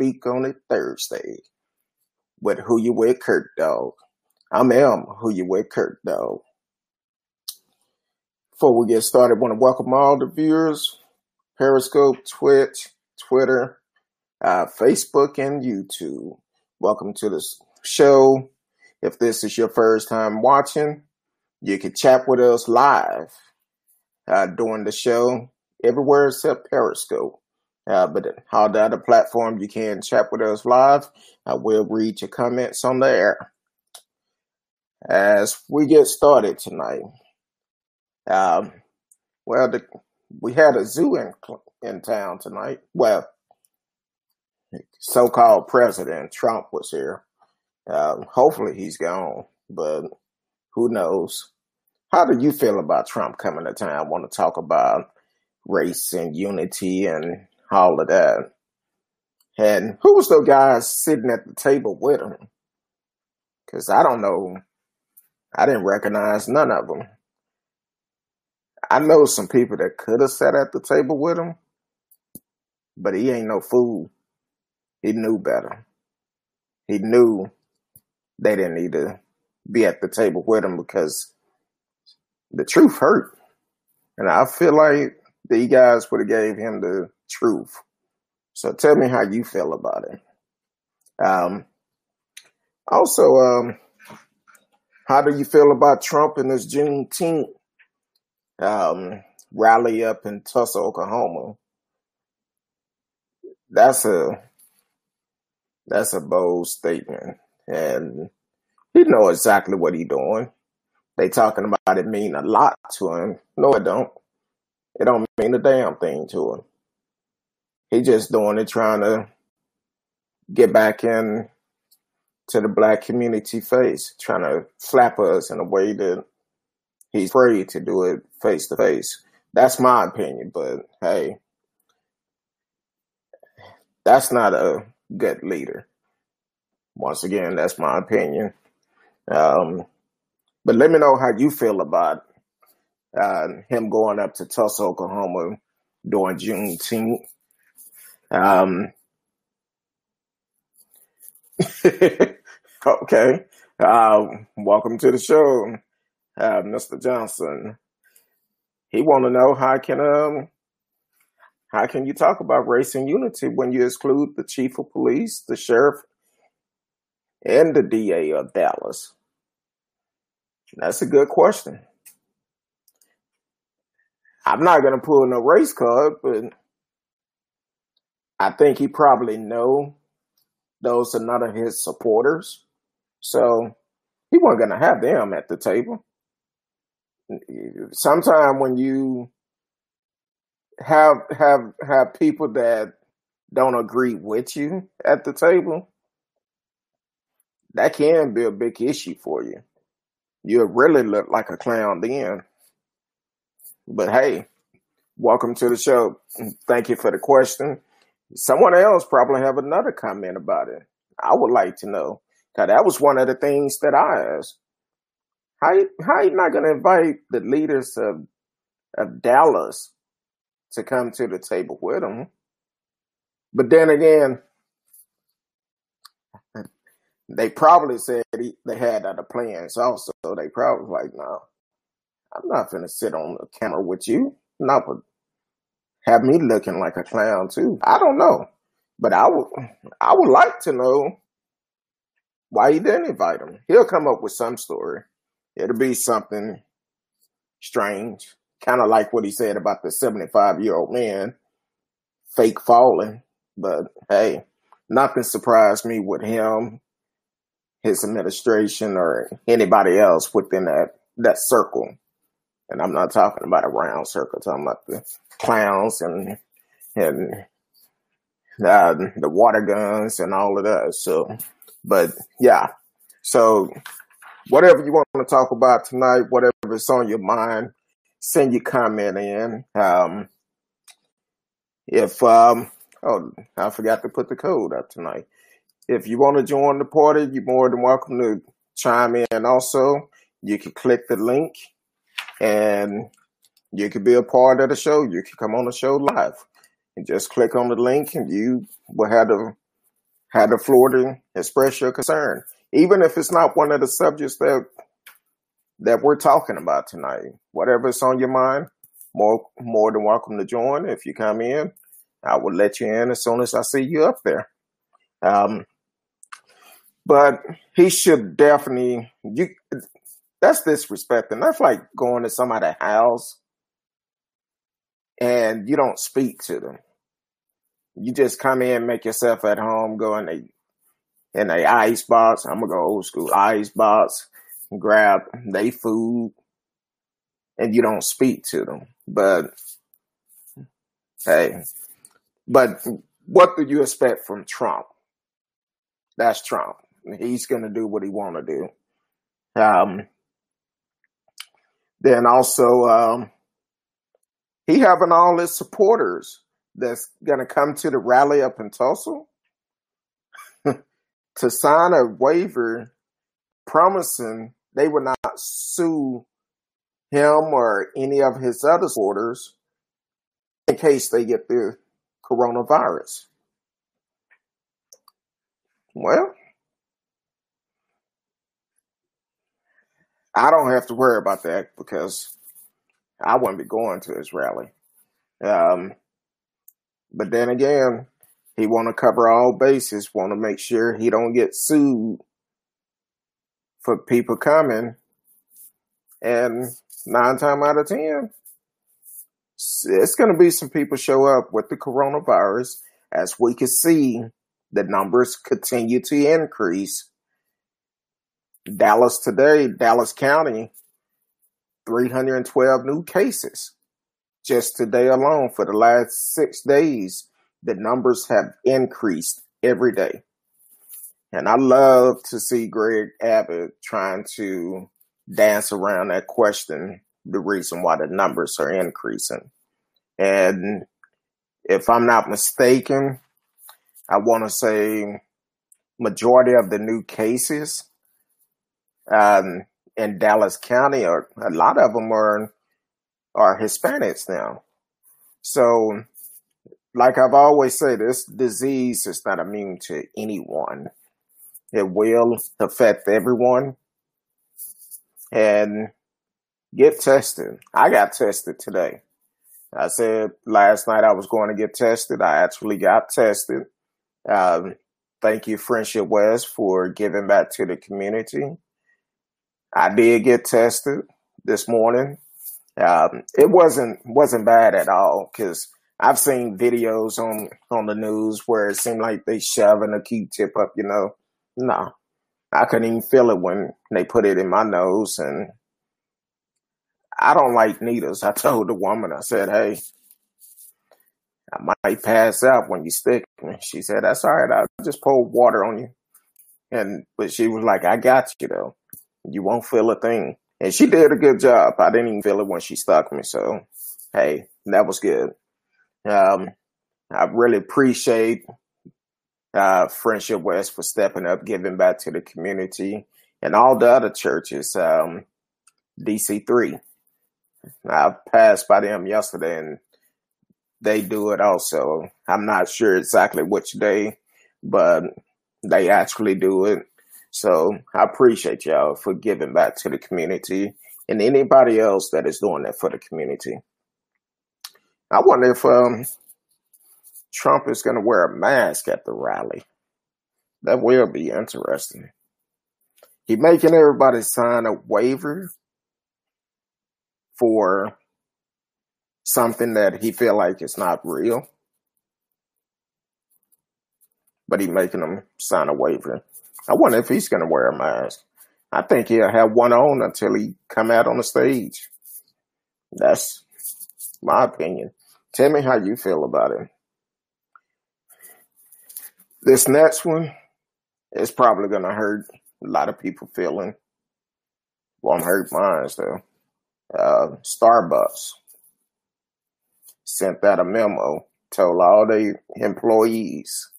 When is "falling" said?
252.60-253.22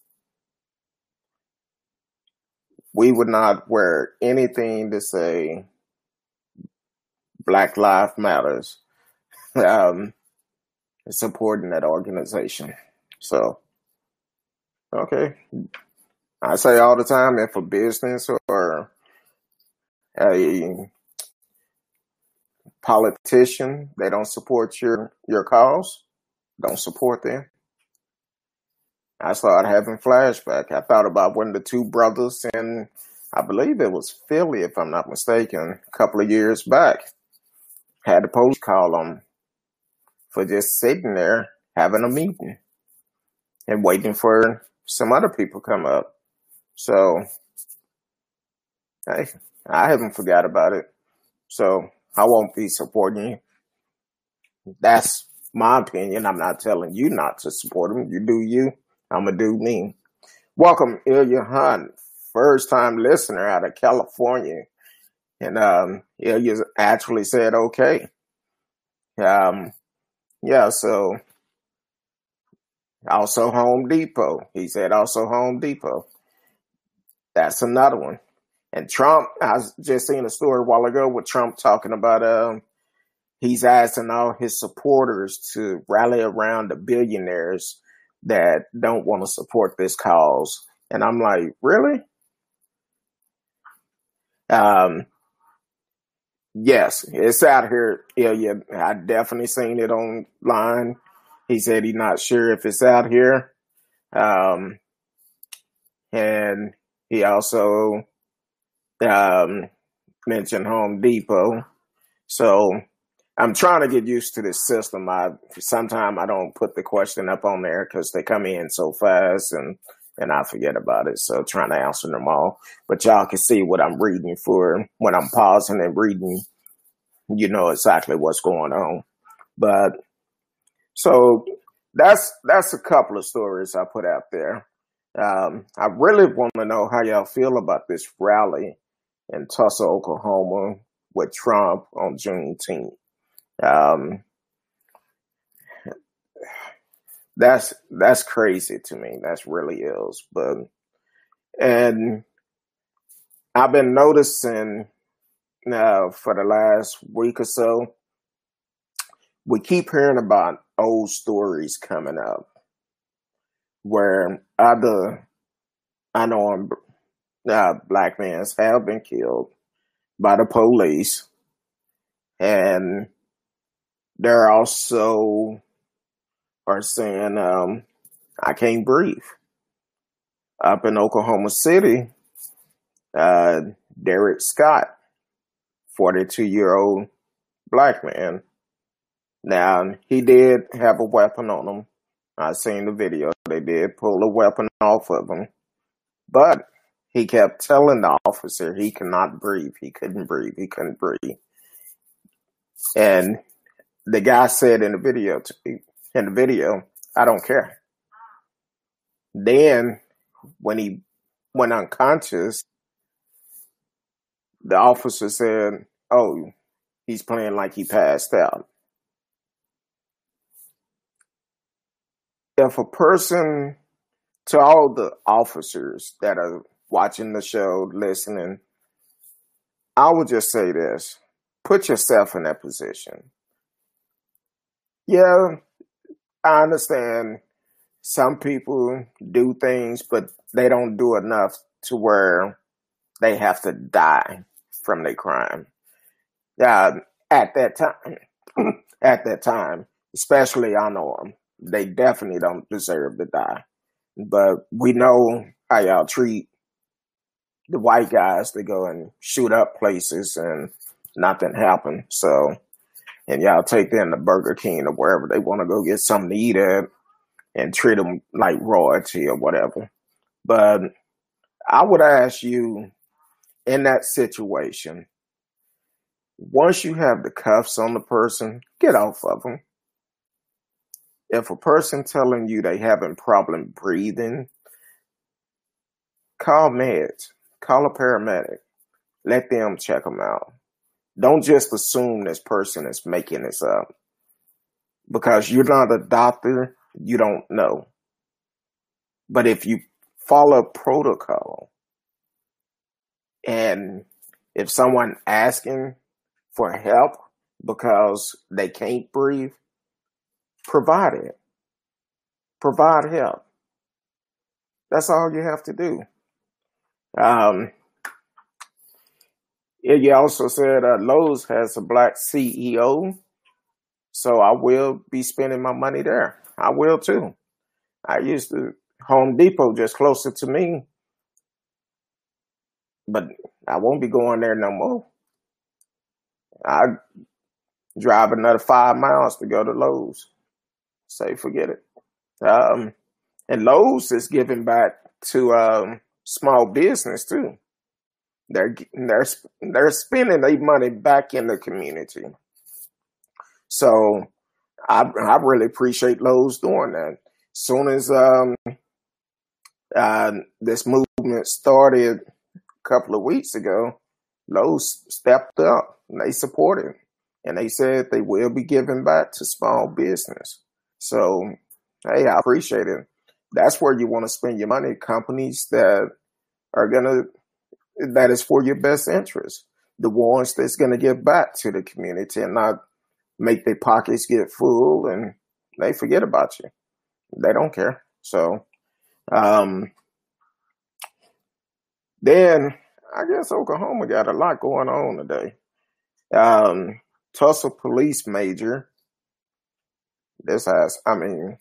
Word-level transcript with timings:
we 2.99 3.13
would 3.13 3.29
not 3.29 3.69
wear 3.69 4.11
anything 4.21 4.91
to 4.91 4.99
say 4.99 5.63
Black 7.45 7.77
Lives 7.77 8.11
Matters, 8.17 8.79
um, 9.55 10.13
supporting 11.09 11.69
that 11.69 11.85
organization. 11.85 12.73
So, 13.19 13.59
okay, 14.93 15.35
I 16.41 16.57
say 16.57 16.77
all 16.79 16.97
the 16.97 17.05
time 17.05 17.39
if 17.39 17.55
a 17.55 17.61
business 17.61 18.29
or 18.49 18.91
a 20.19 20.89
politician 22.81 23.91
they 23.97 24.09
don't 24.09 24.27
support 24.27 24.81
your 24.81 25.13
your 25.25 25.45
cause, 25.45 26.03
don't 26.61 26.77
support 26.77 27.23
them. 27.23 27.45
I 29.21 29.33
started 29.33 29.67
having 29.67 29.97
flashback. 29.97 30.71
I 30.71 30.81
thought 30.81 31.05
about 31.05 31.35
when 31.35 31.51
the 31.51 31.59
two 31.59 31.83
brothers 31.83 32.45
in 32.53 32.87
I 33.33 33.43
believe 33.45 33.79
it 33.79 33.91
was 33.91 34.19
Philly, 34.27 34.61
if 34.61 34.77
I'm 34.77 34.89
not 34.89 35.09
mistaken, 35.09 35.79
a 35.87 35.97
couple 35.97 36.21
of 36.21 36.31
years 36.31 36.63
back, 36.63 36.99
had 38.03 38.23
the 38.23 38.27
police 38.27 38.57
call 38.57 38.91
them 38.91 39.21
for 40.31 40.45
just 40.45 40.79
sitting 40.79 41.13
there 41.13 41.49
having 41.75 42.03
a 42.03 42.09
meeting 42.09 42.57
and 43.67 43.83
waiting 43.83 44.15
for 44.15 44.65
some 44.85 45.11
other 45.11 45.29
people 45.29 45.61
come 45.61 45.85
up. 45.85 46.15
So, 46.75 47.23
hey, 49.07 49.27
I 49.69 49.89
haven't 49.89 50.15
forgot 50.15 50.45
about 50.45 50.73
it. 50.73 50.85
So 51.49 51.87
I 52.15 52.23
won't 52.25 52.55
be 52.55 52.67
supporting 52.67 53.29
you. 53.29 53.37
That's 54.79 55.27
my 55.53 55.79
opinion. 55.79 56.25
I'm 56.25 56.37
not 56.37 56.59
telling 56.59 56.95
you 56.95 57.09
not 57.11 57.37
to 57.39 57.51
support 57.51 57.93
them. 57.93 58.11
You 58.11 58.25
do 58.25 58.41
you. 58.41 58.71
I'm 59.11 59.25
gonna 59.25 59.37
do 59.37 59.57
me. 59.57 59.95
Welcome, 60.55 60.99
Ilya 61.05 61.43
Hunt, 61.43 61.91
first 62.33 62.69
time 62.69 62.97
listener 62.97 63.47
out 63.47 63.65
of 63.65 63.75
California. 63.75 64.63
And 65.41 65.57
um 65.57 66.03
Ilya 66.19 66.57
actually 66.77 67.23
said 67.23 67.53
okay. 67.53 68.07
Um 69.23 69.71
yeah, 70.41 70.69
so 70.69 71.17
also 73.07 73.51
Home 73.51 73.87
Depot. 73.87 74.49
He 74.53 74.67
said 74.67 74.91
also 74.91 75.25
Home 75.27 75.59
Depot. 75.59 76.05
That's 77.33 77.61
another 77.61 77.97
one. 77.97 78.19
And 78.71 78.89
Trump, 78.89 79.29
I 79.41 79.57
just 79.81 80.07
seen 80.07 80.25
a 80.25 80.29
story 80.29 80.59
a 80.59 80.63
while 80.63 80.85
ago 80.85 81.07
with 81.07 81.25
Trump 81.25 81.57
talking 81.57 81.93
about 81.93 82.23
um 82.23 82.61
he's 83.41 83.63
asking 83.63 84.09
all 84.11 84.35
his 84.37 84.59
supporters 84.59 85.39
to 85.53 85.83
rally 85.87 86.21
around 86.21 86.69
the 86.69 86.75
billionaires 86.75 87.79
that 88.23 88.65
don't 88.79 89.05
want 89.05 89.23
to 89.23 89.27
support 89.27 89.75
this 89.77 89.95
cause. 89.95 90.65
And 90.91 91.03
I'm 91.03 91.19
like, 91.19 91.53
really? 91.61 92.01
Um, 94.49 95.05
yes, 96.53 97.05
it's 97.11 97.43
out 97.43 97.69
here. 97.69 98.05
Yeah, 98.15 98.31
yeah, 98.31 98.53
I 98.75 98.93
definitely 98.93 99.47
seen 99.47 99.79
it 99.79 99.91
online. 99.91 100.95
He 101.47 101.59
said 101.59 101.83
he's 101.83 101.95
not 101.95 102.19
sure 102.19 102.51
if 102.51 102.65
it's 102.65 102.83
out 102.83 103.11
here. 103.11 103.53
Um, 104.15 104.79
and 106.11 106.73
he 107.09 107.23
also 107.23 108.03
um, 109.05 109.69
mentioned 110.27 110.67
Home 110.67 111.01
Depot. 111.01 111.63
So 112.27 112.81
I'm 113.39 113.53
trying 113.53 113.81
to 113.81 113.87
get 113.87 114.05
used 114.05 114.33
to 114.35 114.41
this 114.41 114.67
system. 114.67 115.07
I 115.07 115.29
sometimes 115.59 116.17
I 116.19 116.25
don't 116.25 116.53
put 116.55 116.75
the 116.75 116.83
question 116.83 117.29
up 117.29 117.45
on 117.45 117.61
there 117.61 117.87
because 117.89 118.11
they 118.11 118.21
come 118.21 118.45
in 118.45 118.69
so 118.69 118.91
fast 118.99 119.53
and 119.53 119.77
and 120.17 120.33
I 120.33 120.43
forget 120.43 120.75
about 120.75 121.07
it. 121.07 121.17
So 121.17 121.43
trying 121.47 121.69
to 121.69 121.79
answer 121.79 122.09
them 122.09 122.27
all, 122.27 122.59
but 122.89 123.05
y'all 123.05 123.25
can 123.25 123.37
see 123.37 123.61
what 123.61 123.81
I'm 123.81 124.01
reading 124.01 124.35
for 124.43 124.85
when 124.97 125.15
I'm 125.15 125.29
pausing 125.33 125.79
and 125.79 125.95
reading. 125.95 126.41
You 127.29 127.47
know 127.47 127.69
exactly 127.69 128.17
what's 128.17 128.41
going 128.41 128.73
on. 128.73 129.03
But 129.57 129.93
so 130.95 131.45
that's 131.93 132.33
that's 132.43 132.73
a 132.73 132.79
couple 132.79 133.17
of 133.17 133.25
stories 133.25 133.73
I 133.73 133.83
put 133.91 134.03
out 134.05 134.23
there. 134.33 134.67
Um, 135.17 135.65
I 135.77 135.87
really 135.97 136.25
want 136.25 136.51
to 136.57 136.65
know 136.65 136.89
how 136.91 137.03
y'all 137.03 137.25
feel 137.25 137.57
about 137.57 137.81
this 137.87 138.05
rally 138.19 138.77
in 139.29 139.47
Tulsa, 139.47 139.83
Oklahoma, 139.85 140.75
with 141.13 141.31
Trump 141.33 141.85
on 141.95 142.17
Juneteenth. 142.17 142.91
Um, 143.61 144.23
that's 147.37 147.73
that's 147.89 148.23
crazy 148.23 148.79
to 148.85 148.95
me. 148.95 149.17
That's 149.21 149.47
really 149.47 149.81
is. 149.81 150.25
But 150.33 150.57
and 151.59 152.23
I've 153.55 153.71
been 153.71 153.93
noticing 153.93 154.87
now 155.65 156.11
for 156.11 156.33
the 156.35 156.43
last 156.43 156.97
week 157.11 157.39
or 157.39 157.45
so, 157.45 157.93
we 159.45 159.59
keep 159.59 159.89
hearing 159.91 160.17
about 160.17 160.63
old 160.77 161.09
stories 161.09 161.77
coming 161.77 162.17
up 162.17 162.47
where 163.83 164.43
other 164.57 165.27
unarmed 166.13 166.71
uh, 167.49 167.73
black 167.87 168.19
men 168.19 168.43
have 168.57 168.85
been 168.85 169.01
killed 169.01 169.49
by 170.19 170.35
the 170.35 170.45
police 170.45 171.27
and 172.39 173.07
they're 174.19 174.51
also 174.51 175.61
are 176.67 176.81
saying, 176.81 177.37
um, 177.37 177.83
I 178.41 178.53
can't 178.53 178.85
breathe. 178.85 179.17
Up 180.63 180.85
in 180.85 180.97
Oklahoma 180.97 181.49
City, 181.49 182.09
uh, 183.17 183.61
Derrick 184.01 184.41
Scott, 184.41 184.87
42 185.97 186.43
year 186.43 186.75
old 186.75 187.07
black 187.71 188.03
man. 188.03 188.43
Now, 189.43 189.95
he 190.07 190.21
did 190.21 190.61
have 190.73 190.99
a 190.99 191.05
weapon 191.05 191.49
on 191.49 191.67
him. 191.67 191.85
I 192.37 192.51
seen 192.53 192.85
the 192.85 192.91
video. 192.91 193.31
They 193.47 193.61
did 193.61 193.97
pull 193.97 194.21
a 194.21 194.29
weapon 194.29 194.67
off 194.81 195.09
of 195.09 195.29
him. 195.29 195.47
But 196.29 196.63
he 197.09 197.25
kept 197.25 197.65
telling 197.65 198.01
the 198.01 198.17
officer 198.25 198.75
he 198.75 198.91
could 198.91 199.07
not 199.07 199.39
breathe. 199.39 199.73
He 199.79 199.91
couldn't 199.91 200.25
breathe. 200.25 200.53
He 200.57 200.67
couldn't 200.67 200.99
breathe. 200.99 201.37
And 202.95 203.39
the 204.11 204.21
guy 204.21 204.47
said 204.47 204.81
in 204.81 204.93
the 204.93 204.97
video, 204.97 205.39
in 205.65 206.25
the 206.25 206.31
video, 206.31 206.81
I 207.15 207.25
don't 207.25 207.45
care. 207.45 207.79
Then 209.35 209.99
when 210.59 210.79
he 210.79 211.01
went 211.53 211.73
unconscious, 211.73 212.63
the 214.63 214.77
officer 214.77 215.29
said, 215.29 215.85
"Oh, 216.09 216.51
he's 217.05 217.21
playing 217.21 217.55
like 217.55 217.75
he 217.75 217.83
passed 217.83 218.33
out." 218.33 218.67
If 222.57 222.79
a 222.79 222.85
person, 222.85 223.77
to 224.47 224.59
all 224.59 224.91
the 224.91 225.11
officers 225.27 226.15
that 226.21 226.39
are 226.39 226.63
watching 226.89 227.33
the 227.33 227.41
show, 227.41 227.91
listening, 227.93 228.59
I 229.95 230.11
would 230.11 230.29
just 230.29 230.51
say 230.51 230.71
this: 230.71 231.19
put 231.63 231.89
yourself 231.89 232.33
in 232.33 232.43
that 232.43 232.61
position 232.61 233.29
yeah, 235.09 235.55
I 236.43 236.61
understand 236.61 237.39
some 238.01 238.37
people 238.37 239.05
do 239.31 239.55
things, 239.59 240.03
but 240.03 240.29
they 240.53 240.69
don't 240.69 240.97
do 240.97 241.15
enough 241.15 241.57
to 241.85 241.95
where 241.95 242.59
they 243.19 243.35
have 243.35 243.59
to 243.63 243.73
die 243.73 244.43
from 244.83 245.03
their 245.03 245.15
crime. 245.15 245.65
Uh, 246.63 246.91
at 247.31 247.55
that 247.55 247.75
time, 247.75 248.17
at 249.01 249.25
that 249.25 249.41
time, 249.41 249.87
especially 250.13 250.75
I 250.75 250.89
know 250.89 251.17
them, 251.19 251.33
they 251.59 251.85
definitely 251.85 252.39
don't 252.39 252.69
deserve 252.69 253.17
to 253.17 253.25
die. 253.25 253.63
But 254.15 254.67
we 254.71 254.93
know 254.93 255.45
how 255.71 255.79
y'all 255.79 256.05
treat 256.05 256.49
the 257.67 257.79
white 257.79 258.11
guys 258.11 258.51
to 258.51 258.61
go 258.61 258.85
and 258.85 259.09
shoot 259.19 259.51
up 259.51 259.79
places 259.79 260.37
and 260.37 260.69
nothing 261.15 261.55
happen. 261.55 262.05
So 262.09 262.57
and 263.29 263.43
y'all 263.43 263.63
take 263.63 263.91
them 263.91 264.09
to 264.11 264.17
Burger 264.17 264.55
King 264.55 264.87
or 264.87 264.93
wherever 264.93 265.27
they 265.31 265.37
want 265.37 265.61
to 265.61 265.67
go 265.67 265.83
get 265.83 265.99
something 265.99 266.31
to 266.31 266.35
eat 266.35 266.55
at 266.55 266.85
and 267.53 267.73
treat 267.73 267.95
them 267.95 268.21
like 268.33 268.59
royalty 268.59 269.27
or 269.27 269.35
whatever. 269.35 269.91
But 270.43 270.81
I 271.69 271.83
would 271.83 272.01
ask 272.01 272.41
you 272.41 272.91
in 273.67 273.83
that 273.83 274.03
situation, 274.03 275.05
once 276.39 276.83
you 276.83 276.95
have 276.95 277.21
the 277.21 277.29
cuffs 277.29 277.77
on 277.77 277.93
the 277.93 277.99
person, 277.99 278.61
get 278.79 278.95
off 278.95 279.23
of 279.23 279.43
them. 279.43 279.59
If 281.29 281.51
a 281.51 281.55
person 281.55 282.03
telling 282.03 282.47
you 282.47 282.63
they 282.63 282.79
having 282.79 283.15
problem 283.15 283.73
breathing, 283.75 284.47
call 286.41 286.71
meds, 286.71 287.27
call 287.61 287.85
a 287.85 287.93
paramedic, 287.93 288.57
let 289.23 289.51
them 289.51 289.77
check 289.77 290.05
them 290.05 290.19
out. 290.19 290.53
Don't 291.19 291.43
just 291.43 291.73
assume 291.73 292.23
this 292.23 292.39
person 292.39 292.85
is 292.87 293.05
making 293.05 293.43
this 293.43 293.61
up 293.61 293.93
because 295.11 295.51
you're 295.51 295.63
not 295.63 295.91
a 295.91 296.05
doctor. 296.07 296.75
You 296.99 297.17
don't 297.17 297.43
know. 297.49 297.87
But 299.29 299.45
if 299.45 299.65
you 299.65 299.79
follow 300.27 300.63
protocol 300.63 301.71
and 303.45 304.05
if 304.55 304.69
someone 304.69 305.15
asking 305.27 305.95
for 306.55 306.71
help 306.71 307.13
because 307.65 308.37
they 308.51 308.69
can't 308.69 309.11
breathe, 309.11 309.51
provide 310.63 311.13
it. 311.13 311.37
Provide 312.61 313.11
help. 313.11 313.45
That's 314.91 315.09
all 315.09 315.31
you 315.33 315.41
have 315.41 315.63
to 315.63 315.73
do. 315.73 316.03
Um, 317.17 317.71
you 319.81 320.13
also 320.13 320.47
said 320.47 320.83
uh, 320.83 320.97
Lowe's 320.99 321.45
has 321.45 321.77
a 321.77 321.81
black 321.81 322.15
CEO, 322.15 323.17
so 324.11 324.41
I 324.41 324.51
will 324.53 325.01
be 325.11 325.23
spending 325.23 325.61
my 325.61 325.73
money 325.73 326.01
there. 326.01 326.41
I 326.57 326.71
will 326.71 326.97
too. 326.99 327.35
I 328.07 328.19
used 328.19 328.49
to 328.49 328.71
Home 329.07 329.37
Depot 329.37 329.73
just 329.75 329.95
closer 329.95 330.31
to 330.31 330.47
me, 330.47 330.83
but 333.07 333.23
I 333.67 333.77
won't 333.77 334.01
be 334.01 334.09
going 334.09 334.41
there 334.41 334.55
no 334.55 334.71
more. 334.71 335.05
I 336.65 336.81
drive 337.99 338.31
another 338.31 338.59
five 338.59 338.97
miles 338.97 339.37
to 339.37 339.47
go 339.47 339.63
to 339.63 339.71
Lowe's. 339.71 340.27
Say 341.07 341.35
forget 341.35 341.69
it. 341.69 341.83
Um, 342.45 342.93
and 343.47 343.63
Lowe's 343.63 344.11
is 344.11 344.27
giving 344.27 344.63
back 344.63 344.93
to 345.31 345.53
um, 345.53 346.01
small 346.23 346.67
business 346.67 347.25
too. 347.25 347.57
They're 348.49 348.75
they're 348.93 349.25
they're 349.61 349.91
spending 349.91 350.41
their 350.41 350.59
money 350.59 350.89
back 350.89 351.33
in 351.33 351.47
the 351.47 351.57
community. 351.57 352.25
So 353.67 354.23
I 354.87 355.01
I 355.01 355.37
really 355.41 355.67
appreciate 355.67 356.21
Lowe's 356.21 356.59
doing 356.59 356.93
that. 356.93 357.17
As 357.51 357.63
soon 357.65 357.87
as 357.89 358.09
um 358.09 358.55
uh, 359.95 360.31
this 360.61 360.85
movement 360.85 361.47
started 361.47 362.19
a 362.55 362.59
couple 362.87 363.15
of 363.15 363.23
weeks 363.23 363.55
ago, 363.55 363.99
Lowe's 364.47 365.03
stepped 365.09 365.59
up 365.59 365.99
and 366.09 366.21
they 366.21 366.31
supported, 366.31 366.95
and 367.43 367.57
they 367.57 367.67
said 367.67 368.07
they 368.11 368.21
will 368.21 368.49
be 368.53 368.63
giving 368.63 369.03
back 369.03 369.31
to 369.33 369.45
small 369.45 369.87
business. 369.95 370.61
So 370.97 371.53
hey, 372.03 372.25
I 372.25 372.39
appreciate 372.39 372.87
it. 372.87 373.05
That's 373.53 373.81
where 373.81 373.97
you 373.97 374.07
want 374.07 374.25
to 374.25 374.29
spend 374.29 374.59
your 374.59 374.67
money. 374.67 374.95
Companies 374.95 375.67
that 375.71 376.09
are 376.73 376.87
gonna 376.87 377.23
that 377.99 378.31
is 378.31 378.41
for 378.41 378.63
your 378.63 378.75
best 378.79 379.07
interest. 379.07 379.65
The 379.99 380.09
ones 380.09 380.53
that's 380.53 380.75
gonna 380.75 380.97
give 380.97 381.23
back 381.23 381.55
to 381.59 381.71
the 381.71 381.83
community 381.83 382.41
and 382.41 382.53
not 382.53 382.75
make 383.37 383.65
their 383.65 383.75
pockets 383.75 384.25
get 384.25 384.51
full 384.51 385.07
and 385.07 385.33
they 385.79 385.93
forget 385.93 386.23
about 386.23 386.57
you. 386.59 386.69
They 387.41 387.53
don't 387.53 387.73
care. 387.73 388.03
So 388.21 388.65
um 389.31 389.91
then 392.21 392.73
I 393.15 393.23
guess 393.31 393.51
Oklahoma 393.51 394.07
got 394.07 394.27
a 394.27 394.33
lot 394.33 394.59
going 394.59 394.89
on 394.89 395.17
today. 395.17 395.55
Um 396.33 397.01
Tulsa 397.33 397.69
police 397.69 398.27
major. 398.27 398.89
This 400.43 400.65
has 400.65 400.99
I 401.05 401.15
mean, 401.15 401.57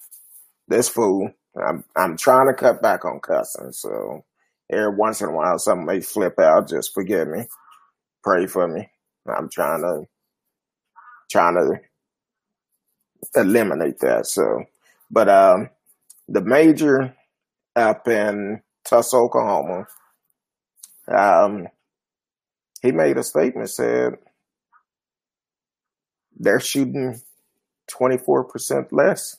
this 0.68 0.88
fool. 0.88 1.30
I'm 1.66 1.84
I'm 1.96 2.16
trying 2.16 2.46
to 2.46 2.54
cut 2.54 2.80
back 2.82 3.04
on 3.04 3.20
cussing, 3.20 3.72
so 3.72 4.24
every 4.70 4.94
once 4.94 5.20
in 5.20 5.28
a 5.28 5.32
while 5.32 5.58
something 5.58 5.86
may 5.86 6.00
flip 6.00 6.38
out. 6.38 6.68
Just 6.68 6.94
forgive 6.94 7.28
me. 7.28 7.46
Pray 8.22 8.46
for 8.46 8.68
me. 8.68 8.88
I'm 9.28 9.48
trying 9.50 9.82
to 9.82 10.04
trying 11.30 11.54
to 11.54 11.80
eliminate 13.40 14.00
that. 14.00 14.26
So, 14.26 14.64
but 15.10 15.28
um, 15.28 15.70
the 16.28 16.40
major 16.40 17.14
up 17.76 18.08
in 18.08 18.62
Tulsa, 18.84 19.16
Oklahoma, 19.16 19.86
um, 21.08 21.68
he 22.82 22.92
made 22.92 23.16
a 23.16 23.22
statement 23.22 23.70
said 23.70 24.14
they're 26.38 26.60
shooting 26.60 27.20
24% 27.90 28.88
less 28.92 29.38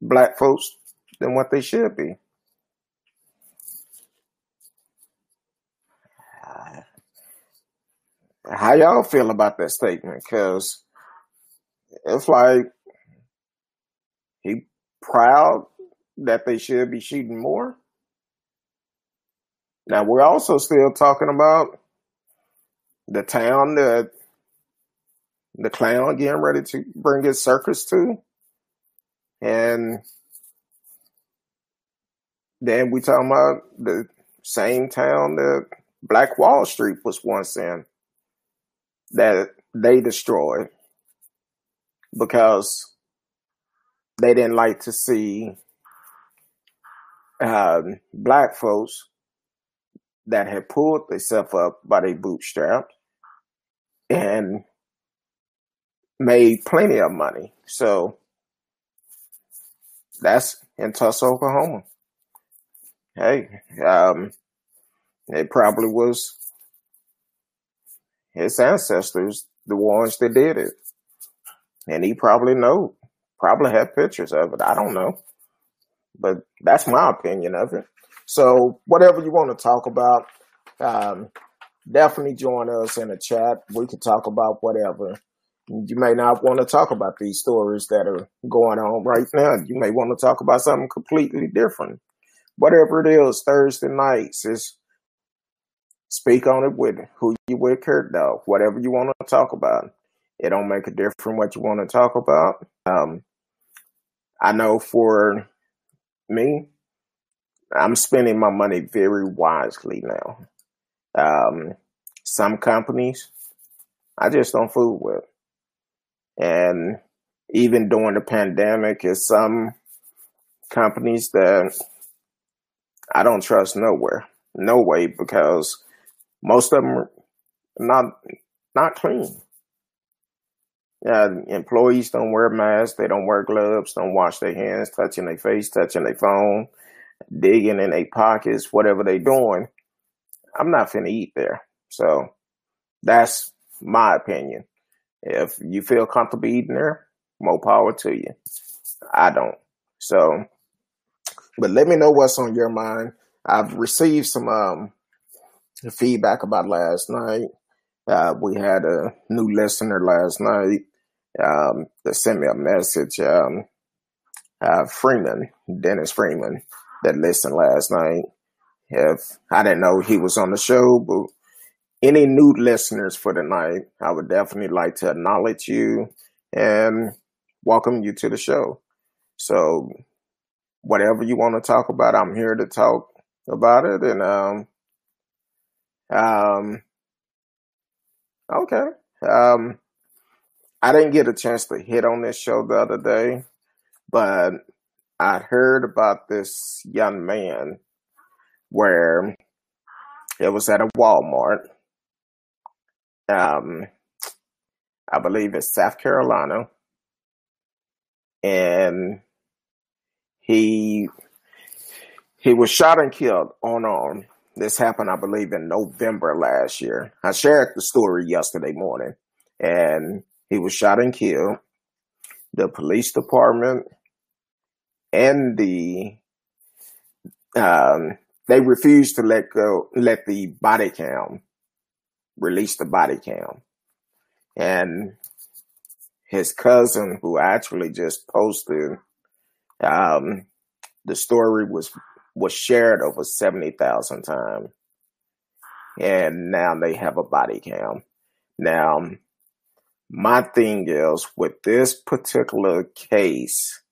black 0.00 0.38
folks 0.38 0.76
than 1.20 1.34
what 1.34 1.50
they 1.50 1.60
should 1.60 1.96
be. 1.96 2.16
How 8.50 8.74
y'all 8.74 9.02
feel 9.02 9.30
about 9.30 9.56
that 9.58 9.70
statement? 9.70 10.22
Because 10.22 10.82
it's 12.04 12.28
like 12.28 12.66
he 14.42 14.66
proud 15.00 15.66
that 16.18 16.44
they 16.44 16.58
should 16.58 16.90
be 16.90 17.00
shooting 17.00 17.40
more. 17.40 17.76
Now 19.86 20.04
we're 20.04 20.22
also 20.22 20.58
still 20.58 20.92
talking 20.92 21.28
about 21.28 21.78
the 23.08 23.22
town 23.22 23.76
that 23.76 24.10
the 25.56 25.70
clown 25.70 26.16
getting 26.16 26.40
ready 26.40 26.62
to 26.62 26.84
bring 26.94 27.24
his 27.24 27.42
circus 27.42 27.84
to. 27.86 28.18
And 29.40 30.00
then 32.60 32.90
we 32.90 33.00
talking 33.00 33.26
about 33.26 33.62
the 33.78 34.08
same 34.42 34.88
town 34.88 35.36
that 35.36 35.66
Black 36.02 36.38
Wall 36.38 36.66
Street 36.66 36.98
was 37.04 37.22
once 37.24 37.56
in 37.56 37.84
that 39.12 39.48
they 39.74 40.00
destroyed 40.00 40.68
because 42.18 42.94
they 44.20 44.34
didn't 44.34 44.54
like 44.54 44.80
to 44.80 44.92
see 44.92 45.52
um, 47.42 48.00
black 48.12 48.56
folks 48.56 49.08
that 50.26 50.48
had 50.48 50.68
pulled 50.68 51.02
themselves 51.08 51.52
up 51.54 51.80
by 51.84 52.00
their 52.00 52.14
bootstraps 52.14 52.94
and 54.08 54.64
made 56.18 56.58
plenty 56.64 56.98
of 56.98 57.10
money. 57.10 57.52
So 57.66 58.18
that's 60.20 60.64
in 60.78 60.92
Tulsa, 60.92 61.26
Oklahoma. 61.26 61.82
Hey, 63.16 63.48
um, 63.84 64.30
it 65.28 65.50
probably 65.50 65.88
was 65.88 66.36
his 68.34 68.58
ancestors, 68.58 69.46
the 69.66 69.76
ones 69.76 70.18
that 70.18 70.34
did 70.34 70.58
it. 70.58 70.72
And 71.86 72.04
he 72.04 72.14
probably 72.14 72.54
know, 72.54 72.94
probably 73.38 73.70
have 73.72 73.94
pictures 73.94 74.32
of 74.32 74.52
it. 74.54 74.62
I 74.62 74.74
don't 74.74 74.94
know. 74.94 75.18
But 76.18 76.38
that's 76.62 76.86
my 76.86 77.10
opinion 77.10 77.54
of 77.54 77.72
it. 77.72 77.84
So 78.26 78.80
whatever 78.86 79.22
you 79.22 79.30
want 79.30 79.56
to 79.56 79.62
talk 79.62 79.86
about, 79.86 80.26
um, 80.80 81.28
definitely 81.90 82.34
join 82.34 82.70
us 82.70 82.96
in 82.96 83.08
the 83.08 83.18
chat. 83.18 83.58
We 83.74 83.86
can 83.86 84.00
talk 84.00 84.26
about 84.26 84.58
whatever 84.60 85.18
you 85.68 85.96
may 85.96 86.12
not 86.12 86.44
want 86.44 86.60
to 86.60 86.66
talk 86.66 86.90
about 86.90 87.14
these 87.18 87.38
stories 87.38 87.86
that 87.88 88.06
are 88.06 88.28
going 88.48 88.78
on 88.78 89.02
right 89.02 89.26
now. 89.32 89.54
You 89.64 89.78
may 89.78 89.90
want 89.90 90.16
to 90.16 90.26
talk 90.26 90.40
about 90.40 90.60
something 90.60 90.88
completely 90.92 91.48
different. 91.52 92.00
Whatever 92.56 93.00
it 93.04 93.08
is, 93.08 93.42
Thursday 93.44 93.88
nights 93.90 94.44
is 94.44 94.76
speak 96.14 96.46
on 96.46 96.64
it 96.64 96.76
with 96.76 96.96
who 97.16 97.34
you 97.48 97.56
with, 97.56 97.80
Kurt 97.80 98.12
Dog. 98.12 98.42
Whatever 98.46 98.78
you 98.80 98.90
want 98.90 99.12
to 99.20 99.26
talk 99.26 99.52
about, 99.52 99.92
it 100.38 100.50
don't 100.50 100.68
make 100.68 100.86
a 100.86 100.90
difference 100.90 101.14
what 101.38 101.54
you 101.54 101.62
want 101.62 101.80
to 101.80 101.92
talk 101.92 102.14
about. 102.14 102.66
Um, 102.86 103.22
I 104.40 104.52
know 104.52 104.78
for 104.78 105.48
me, 106.28 106.68
I'm 107.76 107.96
spending 107.96 108.38
my 108.38 108.50
money 108.50 108.80
very 108.80 109.24
wisely 109.24 110.02
now. 110.04 110.46
Um, 111.16 111.74
some 112.24 112.58
companies 112.58 113.30
I 114.18 114.30
just 114.30 114.52
don't 114.52 114.72
fool 114.72 114.98
with. 115.00 115.24
And 116.38 116.98
even 117.52 117.88
during 117.88 118.14
the 118.14 118.20
pandemic, 118.20 119.04
is 119.04 119.26
some 119.26 119.74
companies 120.70 121.30
that 121.32 121.72
I 123.14 123.22
don't 123.22 123.42
trust 123.42 123.76
nowhere, 123.76 124.26
no 124.54 124.80
way, 124.80 125.06
because 125.06 125.83
most 126.44 126.72
of 126.72 126.82
them 126.82 126.90
are 126.90 127.10
not 127.78 128.04
not 128.74 128.94
clean. 128.94 129.26
Uh, 131.06 131.42
employees 131.48 132.10
don't 132.10 132.32
wear 132.32 132.48
masks, 132.48 132.96
they 132.96 133.06
don't 133.08 133.26
wear 133.26 133.42
gloves, 133.42 133.92
don't 133.92 134.14
wash 134.14 134.38
their 134.38 134.54
hands, 134.54 134.90
touching 134.90 135.26
their 135.26 135.36
face, 135.36 135.68
touching 135.68 136.04
their 136.04 136.14
phone, 136.14 136.66
digging 137.40 137.80
in 137.80 137.90
their 137.90 138.06
pockets, 138.12 138.72
whatever 138.72 139.02
they're 139.04 139.18
doing. 139.18 139.66
I'm 140.58 140.70
not 140.70 140.90
finna 140.90 141.10
eat 141.10 141.32
there. 141.36 141.62
So 141.90 142.28
that's 143.02 143.52
my 143.82 144.16
opinion. 144.16 144.64
If 145.22 145.58
you 145.60 145.82
feel 145.82 146.06
comfortable 146.06 146.48
eating 146.48 146.74
there, 146.74 147.06
more 147.40 147.60
power 147.60 147.92
to 148.00 148.14
you. 148.14 148.34
I 149.12 149.30
don't. 149.30 149.56
So, 149.98 150.44
but 151.58 151.70
let 151.70 151.86
me 151.86 151.96
know 151.96 152.10
what's 152.10 152.38
on 152.38 152.54
your 152.54 152.70
mind. 152.70 153.12
I've 153.44 153.74
received 153.74 154.26
some 154.26 154.48
um, 154.48 154.92
feedback 155.90 156.42
about 156.42 156.68
last 156.68 157.10
night. 157.10 157.48
Uh, 158.06 158.34
we 158.40 158.56
had 158.56 158.84
a 158.84 159.14
new 159.30 159.48
listener 159.54 160.00
last 160.04 160.38
night 160.40 160.80
um, 161.42 161.86
that 162.04 162.14
sent 162.14 162.40
me 162.40 162.46
a 162.50 162.54
message. 162.54 163.18
Um, 163.20 163.64
uh, 164.60 164.86
Freeman, 164.86 165.50
Dennis 165.80 166.12
Freeman, 166.12 166.62
that 167.02 167.16
listened 167.16 167.54
last 167.54 167.90
night. 167.90 168.24
If 168.88 169.20
I 169.50 169.62
didn't 169.62 169.80
know 169.80 170.00
he 170.00 170.16
was 170.16 170.36
on 170.36 170.50
the 170.50 170.58
show, 170.58 170.98
but 170.98 171.26
any 172.02 172.26
new 172.26 172.52
listeners 172.56 173.16
for 173.16 173.32
tonight, 173.32 173.82
I 174.00 174.12
would 174.12 174.28
definitely 174.28 174.74
like 174.74 174.96
to 174.96 175.10
acknowledge 175.10 175.68
you 175.68 176.08
and 176.52 177.12
welcome 177.64 178.02
you 178.02 178.12
to 178.14 178.28
the 178.28 178.36
show. 178.36 178.80
So, 179.36 179.90
whatever 180.82 181.24
you 181.24 181.36
want 181.36 181.56
to 181.56 181.66
talk 181.66 181.88
about, 181.88 182.14
I'm 182.14 182.36
here 182.36 182.54
to 182.54 182.66
talk 182.66 183.08
about 183.50 183.86
it, 183.86 184.02
and 184.02 184.22
um, 184.22 184.66
um, 186.14 186.82
okay, 188.52 188.84
um, 189.28 189.78
I 190.80 190.92
didn't 190.92 191.12
get 191.12 191.28
a 191.28 191.34
chance 191.34 191.66
to 191.66 191.78
hit 191.78 192.04
on 192.04 192.22
this 192.22 192.38
show 192.38 192.66
the 192.66 192.76
other 192.76 192.98
day, 192.98 193.44
but 194.10 194.52
I 195.18 195.38
heard 195.38 195.84
about 195.84 196.28
this 196.28 196.82
young 196.84 197.24
man 197.24 197.78
where 198.70 199.36
it 200.40 200.48
was 200.48 200.68
at 200.68 200.80
a 200.80 200.88
Walmart. 200.96 201.66
Um, 203.28 203.86
I 205.12 205.20
believe 205.20 205.54
it's 205.54 205.74
South 205.74 205.98
Carolina, 205.98 206.68
and 208.42 209.20
he 210.40 211.08
he 212.36 212.52
was 212.52 212.70
shot 212.70 213.00
and 213.00 213.10
killed 213.10 213.52
unarmed. 213.62 214.26
This 214.56 214.78
happened, 214.78 215.10
I 215.10 215.16
believe, 215.16 215.52
in 215.52 215.68
November 215.68 216.36
last 216.36 216.80
year. 216.80 217.12
I 217.24 217.32
shared 217.32 217.68
the 217.74 217.82
story 217.82 218.24
yesterday 218.26 218.72
morning, 218.72 219.14
and 219.58 220.22
he 220.48 220.58
was 220.58 220.72
shot 220.72 221.00
and 221.00 221.12
killed. 221.12 221.58
The 222.52 222.68
police 222.68 223.12
department 223.12 223.86
and 225.12 225.56
the 225.56 226.16
um, 227.56 228.18
they 228.48 228.60
refused 228.60 229.16
to 229.16 229.22
let 229.22 229.50
go, 229.50 229.88
let 229.94 230.26
the 230.26 230.54
body 230.60 230.90
cam 230.90 231.42
release 232.36 232.76
the 232.76 232.84
body 232.84 233.18
cam, 233.18 233.62
and 234.56 235.14
his 236.28 236.52
cousin, 236.52 237.18
who 237.22 237.38
actually 237.38 237.90
just 237.90 238.28
posted 238.28 238.98
um, 239.80 240.46
the 241.04 241.14
story, 241.14 241.64
was 241.64 241.90
was 242.34 242.52
shared 242.52 243.00
over 243.02 243.24
70,000 243.24 244.22
times. 244.22 244.68
And 246.00 246.50
now 246.50 246.74
they 246.74 246.94
have 246.94 247.16
a 247.16 247.22
body 247.22 247.60
cam. 247.60 248.02
Now, 248.58 249.10
my 250.10 250.42
thing 250.42 250.86
is 250.88 251.26
with 251.36 251.62
this 251.62 251.94
particular 251.94 252.84
case, 252.84 253.82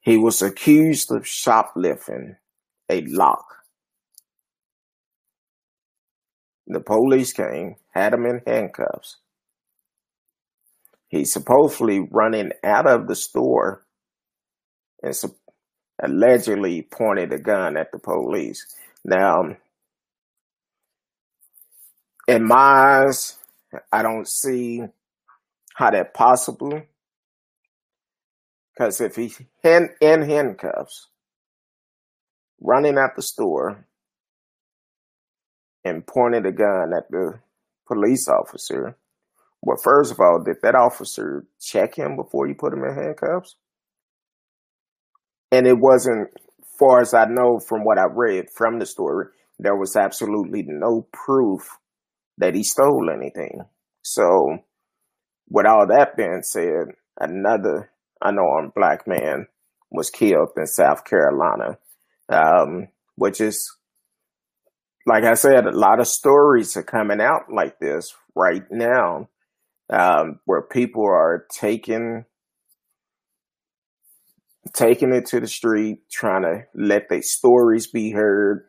he 0.00 0.16
was 0.16 0.42
accused 0.42 1.10
of 1.10 1.26
shoplifting 1.26 2.36
a 2.88 3.00
lock. 3.06 3.46
The 6.66 6.80
police 6.80 7.32
came, 7.32 7.76
had 7.90 8.14
him 8.14 8.26
in 8.26 8.42
handcuffs. 8.46 9.18
He's 11.08 11.32
supposedly 11.32 12.00
running 12.10 12.52
out 12.62 12.86
of 12.86 13.06
the 13.06 13.14
store 13.14 13.86
and 15.02 15.14
allegedly 16.02 16.82
pointed 16.82 17.32
a 17.32 17.38
gun 17.38 17.76
at 17.76 17.92
the 17.92 17.98
police. 17.98 18.66
Now, 19.04 19.56
in 22.26 22.46
my 22.46 22.56
eyes, 23.04 23.38
I 23.92 24.02
don't 24.02 24.28
see 24.28 24.82
how 25.74 25.90
that 25.90 26.14
possible. 26.14 26.82
Because 28.72 29.00
if 29.00 29.14
he's 29.14 29.40
in, 29.62 29.90
in 30.00 30.22
handcuffs, 30.22 31.08
running 32.60 32.98
out 32.98 33.14
the 33.14 33.22
store, 33.22 33.86
and 35.84 36.06
pointed 36.06 36.46
a 36.46 36.52
gun 36.52 36.92
at 36.96 37.10
the 37.10 37.38
police 37.86 38.26
officer, 38.26 38.96
well, 39.60 39.76
first 39.82 40.12
of 40.12 40.20
all, 40.20 40.42
did 40.42 40.56
that 40.62 40.74
officer 40.74 41.46
check 41.60 41.94
him 41.94 42.16
before 42.16 42.48
you 42.48 42.54
put 42.54 42.72
him 42.72 42.84
in 42.84 42.94
handcuffs? 42.94 43.56
And 45.54 45.68
it 45.68 45.78
wasn't 45.78 46.30
far 46.78 47.00
as 47.00 47.14
I 47.14 47.26
know 47.26 47.60
from 47.60 47.84
what 47.84 47.98
I 47.98 48.06
read 48.12 48.50
from 48.50 48.80
the 48.80 48.86
story, 48.86 49.26
there 49.60 49.76
was 49.76 49.94
absolutely 49.94 50.64
no 50.66 51.06
proof 51.12 51.78
that 52.38 52.56
he 52.56 52.64
stole 52.64 53.08
anything. 53.08 53.60
So, 54.02 54.58
with 55.48 55.66
all 55.66 55.86
that 55.86 56.16
being 56.16 56.42
said, 56.42 56.94
another 57.20 57.92
unarmed 58.20 58.72
black 58.74 59.06
man 59.06 59.46
was 59.90 60.10
killed 60.10 60.48
in 60.56 60.66
South 60.66 61.04
Carolina, 61.04 61.78
um, 62.28 62.88
which 63.14 63.40
is, 63.40 63.76
like 65.06 65.22
I 65.22 65.34
said, 65.34 65.66
a 65.66 65.78
lot 65.78 66.00
of 66.00 66.08
stories 66.08 66.76
are 66.76 66.82
coming 66.82 67.20
out 67.20 67.42
like 67.54 67.78
this 67.78 68.12
right 68.34 68.64
now, 68.72 69.28
um, 69.88 70.40
where 70.46 70.62
people 70.62 71.04
are 71.04 71.46
taking 71.52 72.24
taking 74.72 75.12
it 75.12 75.26
to 75.26 75.40
the 75.40 75.46
street, 75.46 76.10
trying 76.10 76.42
to 76.42 76.64
let 76.74 77.08
their 77.08 77.22
stories 77.22 77.86
be 77.86 78.10
heard. 78.12 78.64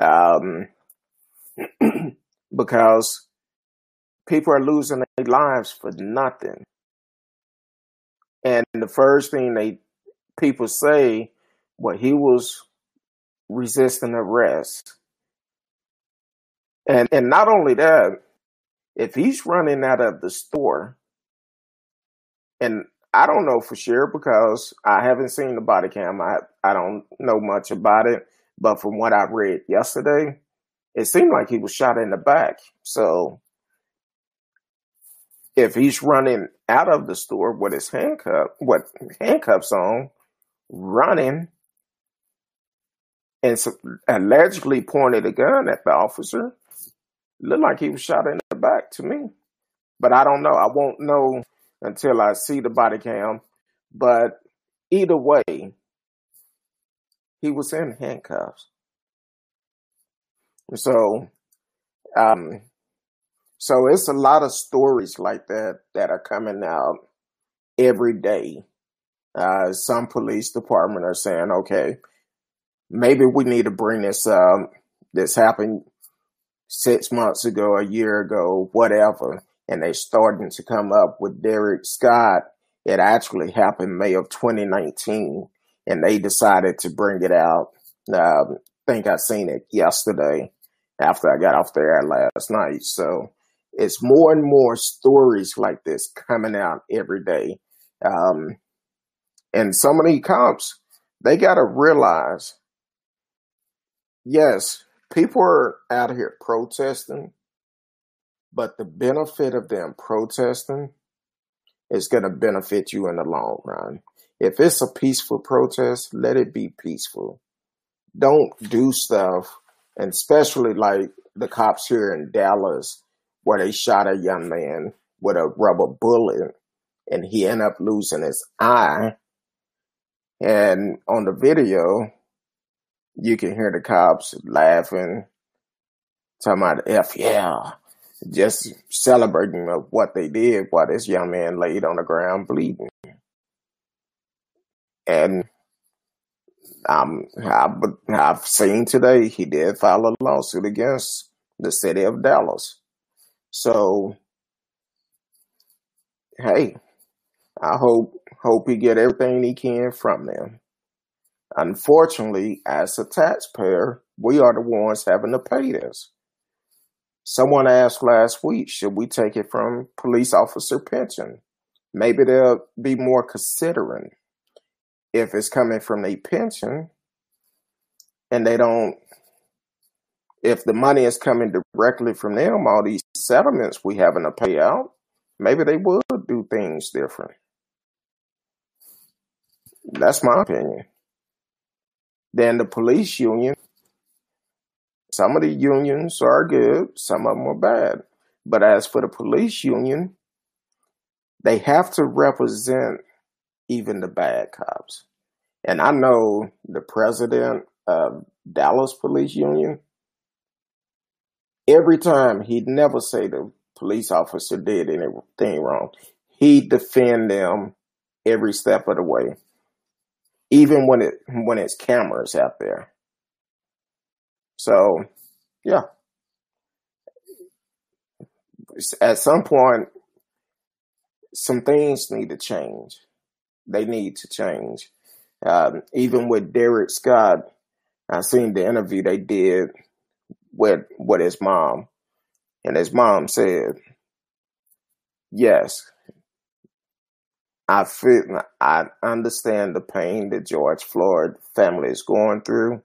Um, 0.00 0.68
because 2.56 3.26
people 4.28 4.52
are 4.52 4.64
losing 4.64 5.02
their 5.16 5.26
lives 5.26 5.72
for 5.72 5.90
nothing. 5.96 6.64
And 8.44 8.64
the 8.72 8.88
first 8.88 9.30
thing 9.30 9.54
they 9.54 9.78
people 10.38 10.68
say, 10.68 11.32
well, 11.78 11.96
he 11.96 12.12
was 12.12 12.62
resisting 13.48 14.14
arrest. 14.14 14.94
And 16.88 17.08
and 17.10 17.28
not 17.30 17.48
only 17.48 17.74
that, 17.74 18.20
if 18.96 19.14
he's 19.14 19.46
running 19.46 19.82
out 19.84 20.00
of 20.00 20.20
the 20.20 20.30
store, 20.30 20.98
and 22.60 22.84
I 23.14 23.26
don't 23.26 23.46
know 23.46 23.60
for 23.60 23.76
sure 23.76 24.08
because 24.08 24.74
I 24.84 25.04
haven't 25.04 25.28
seen 25.30 25.54
the 25.54 25.60
body 25.60 25.88
cam. 25.88 26.20
I 26.20 26.38
I 26.64 26.72
don't 26.74 27.04
know 27.20 27.40
much 27.40 27.70
about 27.70 28.08
it, 28.08 28.26
but 28.58 28.80
from 28.80 28.98
what 28.98 29.12
I 29.12 29.24
read 29.30 29.62
yesterday, 29.68 30.40
it 30.94 31.06
seemed 31.06 31.30
like 31.30 31.48
he 31.48 31.58
was 31.58 31.72
shot 31.72 31.96
in 31.96 32.10
the 32.10 32.16
back. 32.16 32.58
So 32.82 33.40
if 35.56 35.74
he's 35.76 36.02
running 36.02 36.48
out 36.68 36.88
of 36.92 37.06
the 37.06 37.14
store 37.14 37.52
with 37.52 37.72
his 37.72 37.88
handcuff, 37.88 38.48
what 38.58 38.82
handcuffs 39.20 39.70
on, 39.70 40.10
running, 40.68 41.48
and 43.44 43.58
allegedly 44.08 44.80
pointed 44.80 45.24
a 45.24 45.32
gun 45.32 45.68
at 45.68 45.84
the 45.84 45.92
officer, 45.92 46.56
looked 47.40 47.62
like 47.62 47.78
he 47.78 47.90
was 47.90 48.02
shot 48.02 48.26
in 48.26 48.40
the 48.50 48.56
back 48.56 48.90
to 48.92 49.04
me. 49.04 49.28
But 50.00 50.12
I 50.12 50.24
don't 50.24 50.42
know. 50.42 50.54
I 50.54 50.66
won't 50.66 50.98
know 50.98 51.44
until 51.84 52.20
I 52.20 52.32
see 52.32 52.60
the 52.60 52.70
body 52.70 52.98
cam. 52.98 53.40
But 53.94 54.40
either 54.90 55.16
way, 55.16 55.42
he 57.40 57.50
was 57.50 57.72
in 57.72 57.96
handcuffs. 58.00 58.68
So, 60.74 61.28
um, 62.16 62.62
so 63.58 63.86
it's 63.92 64.08
a 64.08 64.14
lot 64.14 64.42
of 64.42 64.50
stories 64.50 65.18
like 65.18 65.46
that 65.48 65.80
that 65.94 66.10
are 66.10 66.18
coming 66.18 66.62
out 66.64 67.06
every 67.78 68.18
day. 68.20 68.64
Uh, 69.34 69.72
some 69.72 70.06
police 70.06 70.52
department 70.52 71.04
are 71.04 71.14
saying, 71.14 71.50
okay, 71.50 71.96
maybe 72.90 73.24
we 73.26 73.44
need 73.44 73.66
to 73.66 73.70
bring 73.70 74.02
this 74.02 74.26
up. 74.26 74.72
This 75.12 75.36
happened 75.36 75.82
six 76.66 77.12
months 77.12 77.44
ago, 77.44 77.76
a 77.76 77.84
year 77.84 78.20
ago, 78.20 78.70
whatever 78.72 79.42
and 79.68 79.82
they 79.82 79.92
starting 79.92 80.50
to 80.50 80.62
come 80.62 80.90
up 80.92 81.18
with 81.20 81.42
Derrick 81.42 81.82
Scott. 81.84 82.42
It 82.84 83.00
actually 83.00 83.50
happened 83.52 83.96
May 83.96 84.14
of 84.14 84.28
2019, 84.28 85.48
and 85.86 86.04
they 86.04 86.18
decided 86.18 86.78
to 86.80 86.90
bring 86.90 87.22
it 87.22 87.32
out. 87.32 87.68
I 88.12 88.42
think 88.86 89.06
I 89.06 89.16
seen 89.16 89.48
it 89.48 89.66
yesterday 89.72 90.52
after 91.00 91.28
I 91.32 91.40
got 91.40 91.54
off 91.54 91.72
the 91.72 91.80
air 91.80 92.02
last 92.02 92.50
night. 92.50 92.82
So 92.82 93.32
it's 93.72 93.98
more 94.02 94.32
and 94.32 94.42
more 94.44 94.76
stories 94.76 95.54
like 95.56 95.82
this 95.84 96.12
coming 96.28 96.54
out 96.54 96.82
every 96.90 97.24
day. 97.24 97.58
Um, 98.04 98.56
and 99.52 99.74
some 99.74 99.98
of 99.98 100.06
these 100.06 100.22
cops, 100.22 100.78
they 101.24 101.36
got 101.36 101.54
to 101.54 101.64
realize, 101.64 102.54
yes, 104.24 104.84
people 105.12 105.42
are 105.42 105.76
out 105.90 106.10
here 106.10 106.36
protesting 106.40 107.32
but 108.54 108.76
the 108.78 108.84
benefit 108.84 109.54
of 109.54 109.68
them 109.68 109.94
protesting 109.98 110.90
is 111.90 112.08
going 112.08 112.22
to 112.22 112.30
benefit 112.30 112.92
you 112.92 113.08
in 113.08 113.16
the 113.16 113.24
long 113.24 113.60
run. 113.64 114.00
If 114.40 114.60
it's 114.60 114.80
a 114.80 114.86
peaceful 114.92 115.38
protest, 115.38 116.14
let 116.14 116.36
it 116.36 116.52
be 116.52 116.72
peaceful. 116.80 117.40
Don't 118.16 118.52
do 118.60 118.92
stuff, 118.92 119.56
and 119.96 120.10
especially 120.10 120.74
like 120.74 121.10
the 121.34 121.48
cops 121.48 121.88
here 121.88 122.12
in 122.14 122.30
Dallas, 122.30 123.02
where 123.42 123.58
they 123.58 123.72
shot 123.72 124.06
a 124.06 124.16
young 124.16 124.48
man 124.48 124.92
with 125.20 125.36
a 125.36 125.52
rubber 125.56 125.86
bullet 125.86 126.54
and 127.10 127.24
he 127.24 127.46
ended 127.46 127.66
up 127.66 127.76
losing 127.80 128.22
his 128.22 128.46
eye. 128.60 129.16
And 130.40 130.98
on 131.08 131.24
the 131.24 131.32
video, 131.32 132.12
you 133.16 133.36
can 133.36 133.54
hear 133.54 133.70
the 133.72 133.80
cops 133.80 134.34
laughing, 134.44 135.26
talking 136.42 136.62
about 136.62 136.88
F 136.88 137.16
yeah, 137.16 137.72
just 138.30 138.72
celebrating 138.90 139.68
of 139.68 139.86
what 139.90 140.14
they 140.14 140.28
did 140.28 140.66
while 140.70 140.86
this 140.86 141.08
young 141.08 141.30
man 141.30 141.58
laid 141.58 141.84
on 141.84 141.96
the 141.96 142.02
ground 142.02 142.48
bleeding. 142.48 142.88
And 145.06 145.44
Um, 146.86 147.24
I, 147.42 147.68
I've 148.10 148.46
seen 148.46 148.84
today 148.84 149.28
he 149.28 149.46
did 149.46 149.78
file 149.78 150.06
a 150.06 150.14
lawsuit 150.22 150.66
against 150.66 151.30
the 151.58 151.70
city 151.70 152.02
of 152.04 152.22
Dallas. 152.22 152.80
So, 153.50 154.16
hey, 156.38 156.76
I 157.62 157.76
hope 157.78 158.12
hope 158.42 158.68
he 158.68 158.76
get 158.76 158.98
everything 158.98 159.42
he 159.42 159.54
can 159.54 159.92
from 159.92 160.26
them. 160.26 160.60
Unfortunately, 161.56 162.60
as 162.66 162.98
a 162.98 163.04
taxpayer, 163.06 164.02
we 164.18 164.38
are 164.40 164.52
the 164.52 164.60
ones 164.60 165.04
having 165.06 165.32
to 165.32 165.38
pay 165.38 165.72
this. 165.72 166.10
Someone 167.24 167.66
asked 167.66 168.02
last 168.02 168.44
week, 168.44 168.68
should 168.68 168.94
we 168.94 169.06
take 169.06 169.36
it 169.36 169.50
from 169.50 169.88
police 169.96 170.34
officer 170.34 170.78
pension? 170.78 171.40
Maybe 171.94 172.24
they'll 172.24 172.66
be 172.80 172.94
more 172.94 173.22
considering 173.22 174.10
if 175.12 175.32
it's 175.32 175.48
coming 175.48 175.80
from 175.80 176.04
a 176.04 176.16
pension 176.16 176.90
and 178.30 178.46
they 178.46 178.56
don't 178.56 178.96
if 180.42 180.64
the 180.64 180.74
money 180.74 181.04
is 181.04 181.16
coming 181.16 181.52
directly 181.74 182.12
from 182.12 182.34
them, 182.34 182.66
all 182.66 182.82
these 182.84 183.02
settlements 183.16 183.82
we 183.82 183.96
having 183.96 184.24
to 184.24 184.30
pay 184.30 184.60
out, 184.60 184.92
maybe 185.38 185.64
they 185.64 185.78
would 185.78 186.02
do 186.28 186.46
things 186.50 186.90
different. 186.90 187.32
That's 189.90 190.22
my 190.22 190.42
opinion. 190.42 190.84
Then 192.34 192.58
the 192.58 192.66
police 192.66 193.18
union, 193.18 193.53
some 195.14 195.36
of 195.36 195.42
the 195.42 195.48
unions 195.48 196.20
are 196.20 196.44
good, 196.44 196.88
some 196.96 197.24
of 197.26 197.36
them 197.36 197.46
are 197.46 197.54
bad. 197.54 198.02
But 198.44 198.64
as 198.64 198.84
for 198.84 199.00
the 199.00 199.06
police 199.06 199.62
union, 199.62 200.16
they 201.44 201.58
have 201.58 201.92
to 201.92 202.04
represent 202.04 203.00
even 203.68 204.00
the 204.00 204.08
bad 204.08 204.48
cops. 204.50 205.04
And 205.62 205.80
I 205.80 205.92
know 205.92 206.50
the 206.68 206.80
president 206.80 207.64
of 207.86 208.24
Dallas 208.50 208.92
Police 209.00 209.36
Union, 209.36 209.78
every 211.68 211.98
time 211.98 212.42
he'd 212.42 212.66
never 212.66 212.98
say 212.98 213.28
the 213.28 213.52
police 213.78 214.10
officer 214.10 214.56
did 214.56 214.88
anything 214.90 215.62
wrong. 215.62 215.90
He'd 216.38 216.68
defend 216.68 217.30
them 217.30 217.74
every 218.26 218.52
step 218.52 218.88
of 218.88 218.96
the 218.96 219.02
way. 219.02 219.36
Even 220.50 220.88
when 220.88 221.02
it 221.02 221.14
when 221.28 221.58
it's 221.58 221.76
cameras 221.76 222.34
out 222.34 222.58
there. 222.58 222.93
So 224.64 225.04
yeah. 225.62 225.82
At 229.00 229.18
some 229.18 229.42
point 229.44 229.88
some 231.34 231.60
things 231.62 232.10
need 232.10 232.30
to 232.30 232.38
change. 232.38 232.96
They 233.66 233.84
need 233.84 234.16
to 234.16 234.28
change. 234.28 234.88
Um, 235.44 235.82
even 235.92 236.28
with 236.28 236.52
Derrick 236.52 236.90
Scott, 236.90 237.40
I 238.08 238.22
seen 238.22 238.54
the 238.54 238.66
interview 238.66 239.02
they 239.02 239.18
did 239.18 239.68
with 240.52 240.84
with 240.98 241.20
his 241.20 241.40
mom, 241.42 241.88
and 242.64 242.76
his 242.76 242.92
mom 242.92 243.28
said, 243.28 243.80
"Yes, 245.30 245.90
I 247.68 247.84
feel 247.84 248.42
I 248.60 248.86
understand 249.02 249.74
the 249.74 249.80
pain 249.80 250.30
that 250.30 250.46
George 250.46 250.84
Floyd 250.84 251.36
family 251.54 251.90
is 251.90 252.02
going 252.02 252.42
through. 252.42 252.82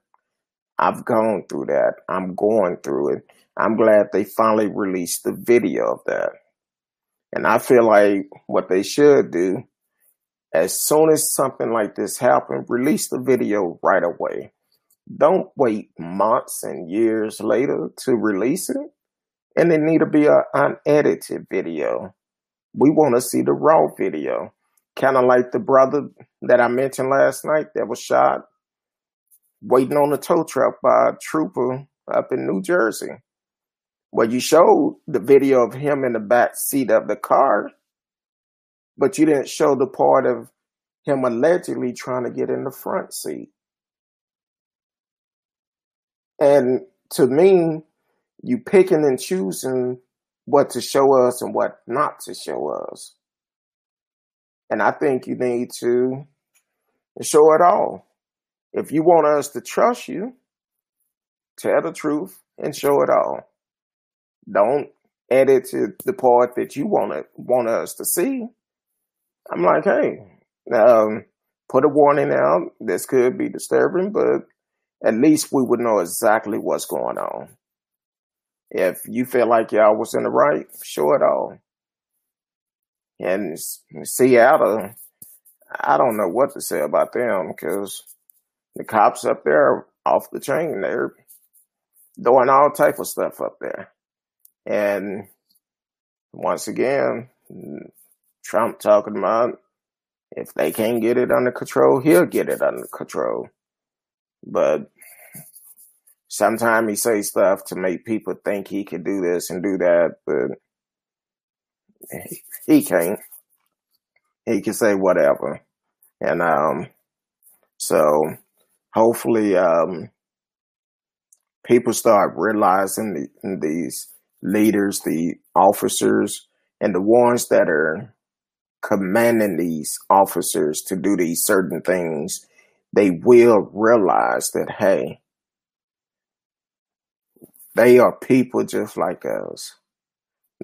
I've 0.80 1.04
gone 1.04 1.44
through 1.50 1.66
that. 1.66 1.96
I'm 2.08 2.36
going 2.36 2.78
through 2.82 3.16
it. 3.16 3.24
I'm 3.58 3.76
glad 3.76 4.08
they 4.14 4.24
finally 4.24 4.68
released 4.74 5.26
the 5.26 5.34
video 5.38 5.92
of 5.92 6.00
that. 6.06 6.30
And 7.34 7.46
I 7.46 7.60
feel 7.60 7.86
like 7.86 8.30
what 8.48 8.70
they 8.70 8.82
should 8.82 9.32
do, 9.32 9.64
as 10.54 10.82
soon 10.82 11.10
as 11.12 11.34
something 11.34 11.74
like 11.74 11.96
this 11.96 12.18
happened, 12.18 12.66
release 12.70 13.10
the 13.10 13.20
video 13.20 13.78
right 13.84 14.02
away. 14.04 14.54
Don't 15.16 15.50
wait 15.58 15.90
months 16.00 16.64
and 16.64 16.90
years 16.90 17.42
later 17.42 17.90
to 18.06 18.16
release 18.16 18.70
it. 18.70 18.78
And 19.58 19.74
it 19.74 19.82
need 19.82 20.00
to 20.00 20.06
be 20.06 20.28
an 20.28 20.44
unedited 20.54 21.48
video. 21.52 22.16
We 22.74 22.90
want 22.90 23.16
to 23.16 23.22
see 23.22 23.42
the 23.42 23.52
raw 23.52 23.88
video. 23.98 24.54
Kind 24.96 25.18
of 25.18 25.26
like 25.26 25.52
the 25.52 25.60
brother 25.60 26.10
that 26.44 26.62
I 26.62 26.70
mentioned 26.70 27.10
last 27.10 27.44
night 27.44 27.68
that 27.76 27.88
was 27.88 28.00
shot 28.00 28.46
waiting 29.62 29.98
on 29.98 30.14
a 30.14 30.18
tow 30.18 30.44
truck 30.44 30.82
by 30.82 31.10
a 31.10 31.14
trooper 31.22 31.86
up 32.12 32.32
in 32.32 32.48
New 32.48 32.62
Jersey. 32.62 33.12
Well, 34.12 34.32
you 34.32 34.40
showed 34.40 35.00
the 35.08 35.20
video 35.20 35.64
of 35.66 35.74
him 35.74 36.04
in 36.04 36.14
the 36.14 36.20
back 36.20 36.56
seat 36.56 36.90
of 36.90 37.08
the 37.08 37.16
car, 37.16 37.70
but 38.98 39.18
you 39.18 39.26
didn't 39.26 39.50
show 39.50 39.76
the 39.76 39.88
part 39.88 40.26
of 40.26 40.50
him 41.06 41.24
allegedly 41.24 41.94
trying 41.94 42.24
to 42.24 42.32
get 42.32 42.50
in 42.50 42.64
the 42.64 42.72
front 42.72 43.14
seat. 43.14 43.50
And 46.40 46.82
to 47.12 47.28
me, 47.28 47.82
you 48.42 48.58
picking 48.60 49.04
and 49.04 49.20
choosing 49.20 50.00
what 50.46 50.70
to 50.72 50.82
show 50.82 51.28
us 51.28 51.42
and 51.42 51.54
what 51.54 51.80
not 51.86 52.20
to 52.22 52.34
show 52.34 52.70
us. 52.70 53.16
And 54.70 54.82
I 54.82 54.92
think 54.92 55.28
you 55.28 55.36
need 55.36 55.70
to 55.80 56.26
show 57.22 57.54
it 57.54 57.62
all. 57.62 58.09
If 58.74 58.92
you 58.92 59.04
want 59.04 59.28
us 59.28 59.50
to 59.50 59.62
trust 59.62 60.08
you, 60.08 60.34
tell 61.58 61.82
the 61.82 61.92
truth 61.92 62.40
and 62.58 62.76
show 62.76 63.02
it 63.02 63.10
all. 63.10 63.42
Don't 64.52 64.90
edit 65.30 65.66
to 65.72 65.94
the 66.06 66.14
part 66.14 66.56
that 66.56 66.76
you 66.76 66.88
want 66.88 67.14
it, 67.14 67.26
want 67.36 67.70
us 67.70 67.94
to 67.96 68.06
see. 68.06 68.46
I'm 69.52 69.64
like, 69.64 69.84
hey, 69.84 70.20
um, 70.74 71.26
put 71.70 71.86
a 71.86 71.90
warning 71.90 72.32
out. 72.32 72.72
This 72.80 73.06
could 73.06 73.38
be 73.38 73.50
disturbing, 73.50 74.12
but 74.12 74.48
at 75.04 75.16
least 75.16 75.50
we 75.52 75.64
would 75.64 75.80
know 75.80 76.00
exactly 76.00 76.58
what's 76.58 76.86
going 76.86 77.18
on. 77.18 77.50
If 78.72 79.00
you 79.06 79.26
feel 79.26 79.48
like 79.48 79.72
y'all 79.72 79.98
was 79.98 80.14
in 80.14 80.24
the 80.24 80.30
right, 80.30 80.68
show 80.84 81.14
it 81.14 81.24
all. 81.24 81.58
And 83.20 83.58
Seattle, 84.04 84.92
I 85.80 85.98
don't 85.98 86.18
know 86.18 86.28
what 86.28 86.54
to 86.54 86.62
say 86.62 86.82
about 86.82 87.14
them 87.14 87.50
because 87.50 88.04
the 88.76 88.84
cops 88.84 89.26
up 89.26 89.44
there 89.44 89.86
off 90.06 90.32
the 90.32 90.40
chain. 90.40 90.82
They're 90.82 91.14
doing 92.22 92.50
all 92.50 92.72
type 92.72 93.00
of 93.00 93.08
stuff 93.08 93.42
up 93.42 93.58
there. 93.60 93.92
And 94.66 95.28
once 96.34 96.68
again, 96.68 97.30
Trump 98.44 98.80
talking 98.80 99.18
about 99.18 99.60
if 100.32 100.54
they 100.54 100.72
can't 100.72 101.02
get 101.02 101.18
it 101.18 101.32
under 101.32 101.52
control, 101.52 102.00
he'll 102.00 102.26
get 102.26 102.50
it 102.50 102.62
under 102.62 102.88
control. 102.88 103.50
But 104.46 104.92
sometimes 106.28 106.90
he 106.90 106.96
say 106.96 107.22
stuff 107.22 107.66
to 107.66 107.76
make 107.76 108.06
people 108.06 108.36
think 108.46 108.68
he 108.68 108.84
can 108.84 109.04
do 109.04 109.22
this 109.22 109.50
and 109.50 109.64
do 109.64 109.78
that, 109.78 110.18
but 110.26 110.58
he 112.68 112.84
can't. 112.84 113.20
He 114.46 114.62
can 114.62 114.74
say 114.74 114.96
whatever. 114.96 115.62
And 116.22 116.42
um 116.42 116.88
so 117.78 118.38
hopefully 118.94 119.56
um 119.56 120.10
people 121.66 121.94
start 121.94 122.34
realizing 122.36 123.14
the, 123.14 123.58
these 123.62 124.08
leaders, 124.42 125.02
the 125.02 125.36
officers, 125.56 126.48
and 126.82 126.96
the 126.96 127.02
ones 127.02 127.50
that 127.50 127.70
are 127.70 128.16
commanding 128.82 129.58
these 129.58 129.98
officers 130.10 130.82
to 130.82 130.96
do 130.96 131.18
these 131.18 131.44
certain 131.44 131.82
things 131.82 132.46
they 132.94 133.12
will 133.12 133.70
realize 133.74 134.50
that, 134.52 134.72
hey, 134.80 135.22
they 137.76 138.00
are 138.00 138.18
people 138.18 138.64
just 138.66 138.98
like 138.98 139.24
us. 139.26 139.76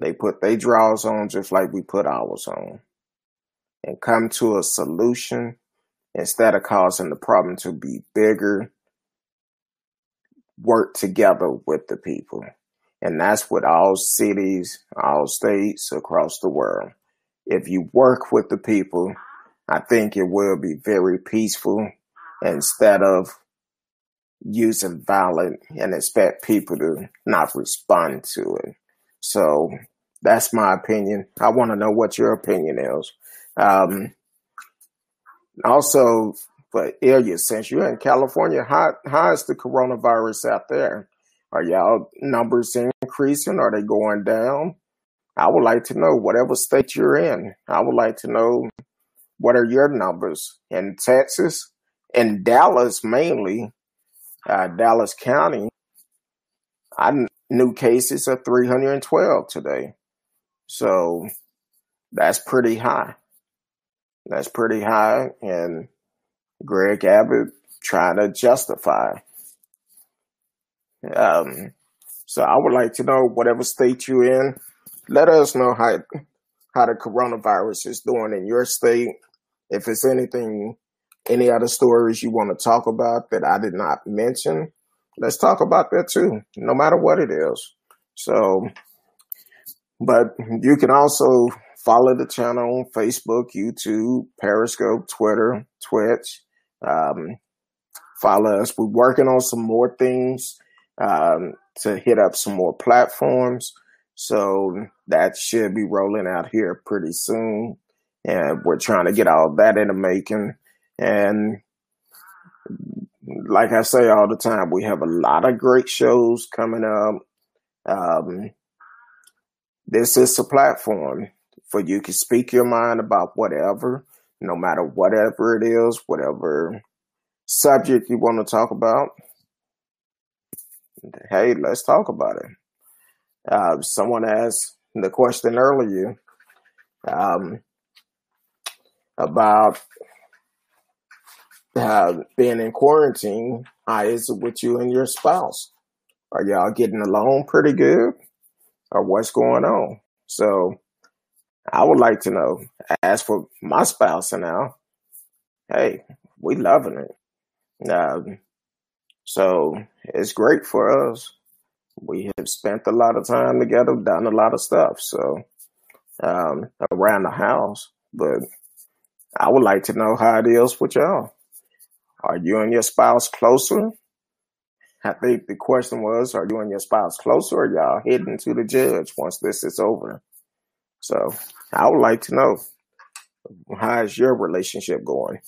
They 0.00 0.12
put 0.12 0.40
their 0.40 0.56
draws 0.56 1.04
on 1.04 1.28
just 1.28 1.52
like 1.52 1.72
we 1.72 1.82
put 1.82 2.06
ours 2.06 2.46
on 2.48 2.80
and 3.84 4.00
come 4.00 4.28
to 4.30 4.58
a 4.58 4.62
solution 4.62 5.56
instead 6.16 6.54
of 6.54 6.62
causing 6.62 7.10
the 7.10 7.16
problem 7.16 7.56
to 7.56 7.72
be 7.72 8.00
bigger. 8.14 8.72
Work 10.58 10.94
together 10.94 11.50
with 11.66 11.86
the 11.88 11.98
people. 11.98 12.42
And 13.02 13.20
that's 13.20 13.50
with 13.50 13.64
all 13.64 13.94
cities, 13.94 14.82
all 15.00 15.26
states 15.26 15.92
across 15.92 16.40
the 16.40 16.48
world. 16.48 16.92
If 17.44 17.68
you 17.68 17.90
work 17.92 18.32
with 18.32 18.48
the 18.48 18.56
people, 18.56 19.14
I 19.68 19.80
think 19.80 20.16
it 20.16 20.24
will 20.24 20.58
be 20.58 20.74
very 20.82 21.18
peaceful 21.18 21.90
instead 22.42 23.02
of 23.02 23.28
using 24.42 25.04
violence 25.06 25.62
and 25.70 25.94
expect 25.94 26.44
people 26.44 26.76
to 26.78 27.08
not 27.26 27.54
respond 27.54 28.24
to 28.34 28.56
it. 28.64 28.74
So 29.20 29.70
that's 30.22 30.54
my 30.54 30.74
opinion. 30.74 31.26
I 31.40 31.50
want 31.50 31.70
to 31.70 31.76
know 31.76 31.90
what 31.90 32.16
your 32.16 32.32
opinion 32.32 32.78
is. 32.78 33.12
Um, 33.56 34.14
also, 35.64 36.34
for 36.70 36.92
Ilya, 37.00 37.38
since 37.38 37.70
you're 37.70 37.88
in 37.88 37.96
California, 37.96 38.64
how, 38.68 38.94
how 39.06 39.32
is 39.32 39.44
the 39.46 39.54
coronavirus 39.54 40.50
out 40.50 40.68
there? 40.68 41.08
Are 41.52 41.62
y'all 41.62 42.10
numbers 42.20 42.76
increasing? 43.02 43.58
Are 43.58 43.70
they 43.70 43.86
going 43.86 44.24
down? 44.24 44.74
I 45.36 45.48
would 45.48 45.62
like 45.62 45.84
to 45.84 45.98
know 45.98 46.16
whatever 46.16 46.54
state 46.54 46.94
you're 46.94 47.16
in. 47.16 47.54
I 47.68 47.80
would 47.80 47.94
like 47.94 48.16
to 48.18 48.30
know 48.30 48.68
what 49.38 49.56
are 49.56 49.64
your 49.64 49.88
numbers 49.88 50.58
in 50.70 50.96
Texas 51.02 51.70
in 52.16 52.42
Dallas 52.42 53.04
mainly, 53.04 53.70
uh, 54.48 54.68
Dallas 54.68 55.14
County, 55.14 55.68
I 56.98 57.26
new 57.50 57.74
cases 57.74 58.26
of 58.26 58.44
312 58.44 59.48
today. 59.48 59.92
So 60.66 61.28
that's 62.10 62.40
pretty 62.44 62.76
high. 62.76 63.14
That's 64.26 64.48
pretty 64.48 64.82
high. 64.82 65.28
And 65.40 65.88
Greg 66.64 67.04
Abbott 67.04 67.54
trying 67.82 68.16
to 68.16 68.32
justify. 68.32 69.12
Um, 71.14 71.72
so 72.26 72.42
I 72.42 72.56
would 72.56 72.72
like 72.72 72.92
to 72.94 73.04
know 73.04 73.28
whatever 73.32 73.62
state 73.62 74.08
you're 74.08 74.24
in, 74.24 74.56
let 75.08 75.28
us 75.28 75.54
know 75.54 75.74
how 75.76 75.98
how 76.74 76.86
the 76.86 76.92
coronavirus 76.92 77.86
is 77.86 78.02
doing 78.04 78.34
in 78.36 78.46
your 78.46 78.64
state. 78.64 79.08
If 79.70 79.88
it's 79.88 80.04
anything, 80.04 80.76
any 81.28 81.48
other 81.48 81.68
stories 81.68 82.22
you 82.22 82.30
want 82.30 82.56
to 82.56 82.62
talk 82.62 82.86
about 82.86 83.30
that 83.30 83.44
I 83.44 83.58
did 83.58 83.72
not 83.72 84.00
mention, 84.06 84.72
let's 85.18 85.38
talk 85.38 85.60
about 85.60 85.90
that 85.90 86.08
too, 86.12 86.40
no 86.56 86.74
matter 86.74 86.96
what 86.96 87.18
it 87.18 87.30
is. 87.30 87.74
So, 88.14 88.66
but 90.00 90.34
you 90.62 90.76
can 90.76 90.90
also 90.90 91.48
follow 91.86 92.16
the 92.16 92.26
channel 92.26 92.84
on 92.84 92.90
Facebook, 92.92 93.50
YouTube, 93.54 94.26
Periscope, 94.40 95.08
Twitter, 95.08 95.66
Twitch. 95.88 96.42
Um, 96.86 97.36
follow 98.20 98.60
us. 98.60 98.76
We're 98.76 98.86
working 98.86 99.28
on 99.28 99.40
some 99.40 99.62
more 99.62 99.94
things 99.96 100.58
um, 101.00 101.54
to 101.82 101.96
hit 101.96 102.18
up 102.18 102.34
some 102.34 102.54
more 102.54 102.76
platforms. 102.76 103.72
So 104.16 104.74
that 105.06 105.36
should 105.36 105.74
be 105.74 105.84
rolling 105.88 106.26
out 106.26 106.48
here 106.50 106.82
pretty 106.84 107.12
soon. 107.12 107.76
And 108.24 108.62
we're 108.64 108.78
trying 108.78 109.06
to 109.06 109.12
get 109.12 109.28
all 109.28 109.54
that 109.58 109.78
in 109.78 109.86
the 109.86 109.94
making. 109.94 110.54
And 110.98 111.58
like 113.48 113.70
I 113.72 113.82
say 113.82 114.08
all 114.08 114.26
the 114.28 114.36
time, 114.36 114.70
we 114.72 114.82
have 114.82 115.02
a 115.02 115.06
lot 115.06 115.48
of 115.48 115.58
great 115.58 115.88
shows 115.88 116.48
coming 116.54 116.82
up. 116.82 117.22
Um, 117.88 118.50
this 119.86 120.16
is 120.16 120.36
a 120.40 120.44
platform 120.44 121.28
for 121.70 121.80
you 121.80 122.00
can 122.00 122.14
speak 122.14 122.52
your 122.52 122.64
mind 122.64 123.00
about 123.00 123.32
whatever, 123.34 124.06
no 124.40 124.56
matter 124.56 124.82
whatever 124.82 125.56
it 125.56 125.66
is, 125.66 126.00
whatever 126.06 126.80
subject 127.46 128.10
you 128.10 128.18
want 128.18 128.46
to 128.46 128.50
talk 128.50 128.70
about. 128.70 129.08
Hey, 131.30 131.54
let's 131.54 131.84
talk 131.84 132.08
about 132.08 132.36
it. 132.36 132.50
Uh, 133.50 133.80
someone 133.80 134.28
asked 134.28 134.76
the 134.94 135.10
question 135.10 135.56
earlier 135.56 136.16
um, 137.06 137.60
about 139.18 139.80
uh, 141.76 142.14
being 142.36 142.60
in 142.60 142.72
quarantine. 142.72 143.64
How 143.86 144.04
is 144.04 144.28
it 144.28 144.42
with 144.42 144.62
you 144.62 144.80
and 144.80 144.90
your 144.90 145.06
spouse? 145.06 145.72
Are 146.32 146.44
y'all 146.44 146.72
getting 146.72 147.00
along 147.00 147.44
pretty 147.46 147.72
good? 147.72 148.14
Or 148.90 149.04
what's 149.04 149.30
going 149.30 149.64
on? 149.64 150.00
So 150.26 150.80
I 151.72 151.84
would 151.84 151.98
like 151.98 152.20
to 152.20 152.30
know. 152.30 152.64
As 153.02 153.22
for 153.22 153.48
my 153.62 153.84
spouse 153.84 154.32
and 154.32 154.42
now, 154.42 154.76
hey, 155.72 156.04
we 156.40 156.56
loving 156.56 156.98
it. 156.98 157.90
Um, 157.90 158.38
so 159.24 159.76
it's 160.04 160.32
great 160.32 160.64
for 160.64 161.10
us 161.10 161.32
we 162.00 162.30
have 162.36 162.48
spent 162.48 162.82
a 162.86 162.92
lot 162.92 163.16
of 163.16 163.26
time 163.26 163.60
together, 163.60 163.94
done 163.96 164.26
a 164.26 164.30
lot 164.30 164.52
of 164.54 164.60
stuff. 164.60 165.00
So 165.00 165.42
um, 166.22 166.70
around 166.90 167.24
the 167.24 167.30
house, 167.30 167.90
but 168.12 168.40
I 169.38 169.50
would 169.50 169.62
like 169.62 169.84
to 169.84 169.92
know 169.92 170.16
how 170.18 170.38
it 170.38 170.46
is 170.46 170.80
with 170.80 170.94
y'all. 170.94 171.34
Are 172.22 172.38
you 172.38 172.60
and 172.60 172.72
your 172.72 172.82
spouse 172.82 173.28
closer? 173.28 173.90
I 175.04 175.12
think 175.12 175.46
the 175.46 175.56
question 175.56 176.02
was, 176.02 176.34
are 176.34 176.46
you 176.50 176.60
and 176.60 176.70
your 176.70 176.80
spouse 176.80 177.16
closer 177.16 177.56
or 177.56 177.72
y'all 177.72 178.02
heading 178.04 178.38
to 178.38 178.54
the 178.54 178.64
judge 178.64 179.12
once 179.16 179.38
this 179.38 179.62
is 179.62 179.78
over? 179.78 180.22
So 181.00 181.34
I 181.72 181.88
would 181.88 182.00
like 182.00 182.22
to 182.22 182.34
know 182.34 182.56
how 183.78 184.02
is 184.02 184.16
your 184.16 184.34
relationship 184.34 185.04
going? 185.04 185.38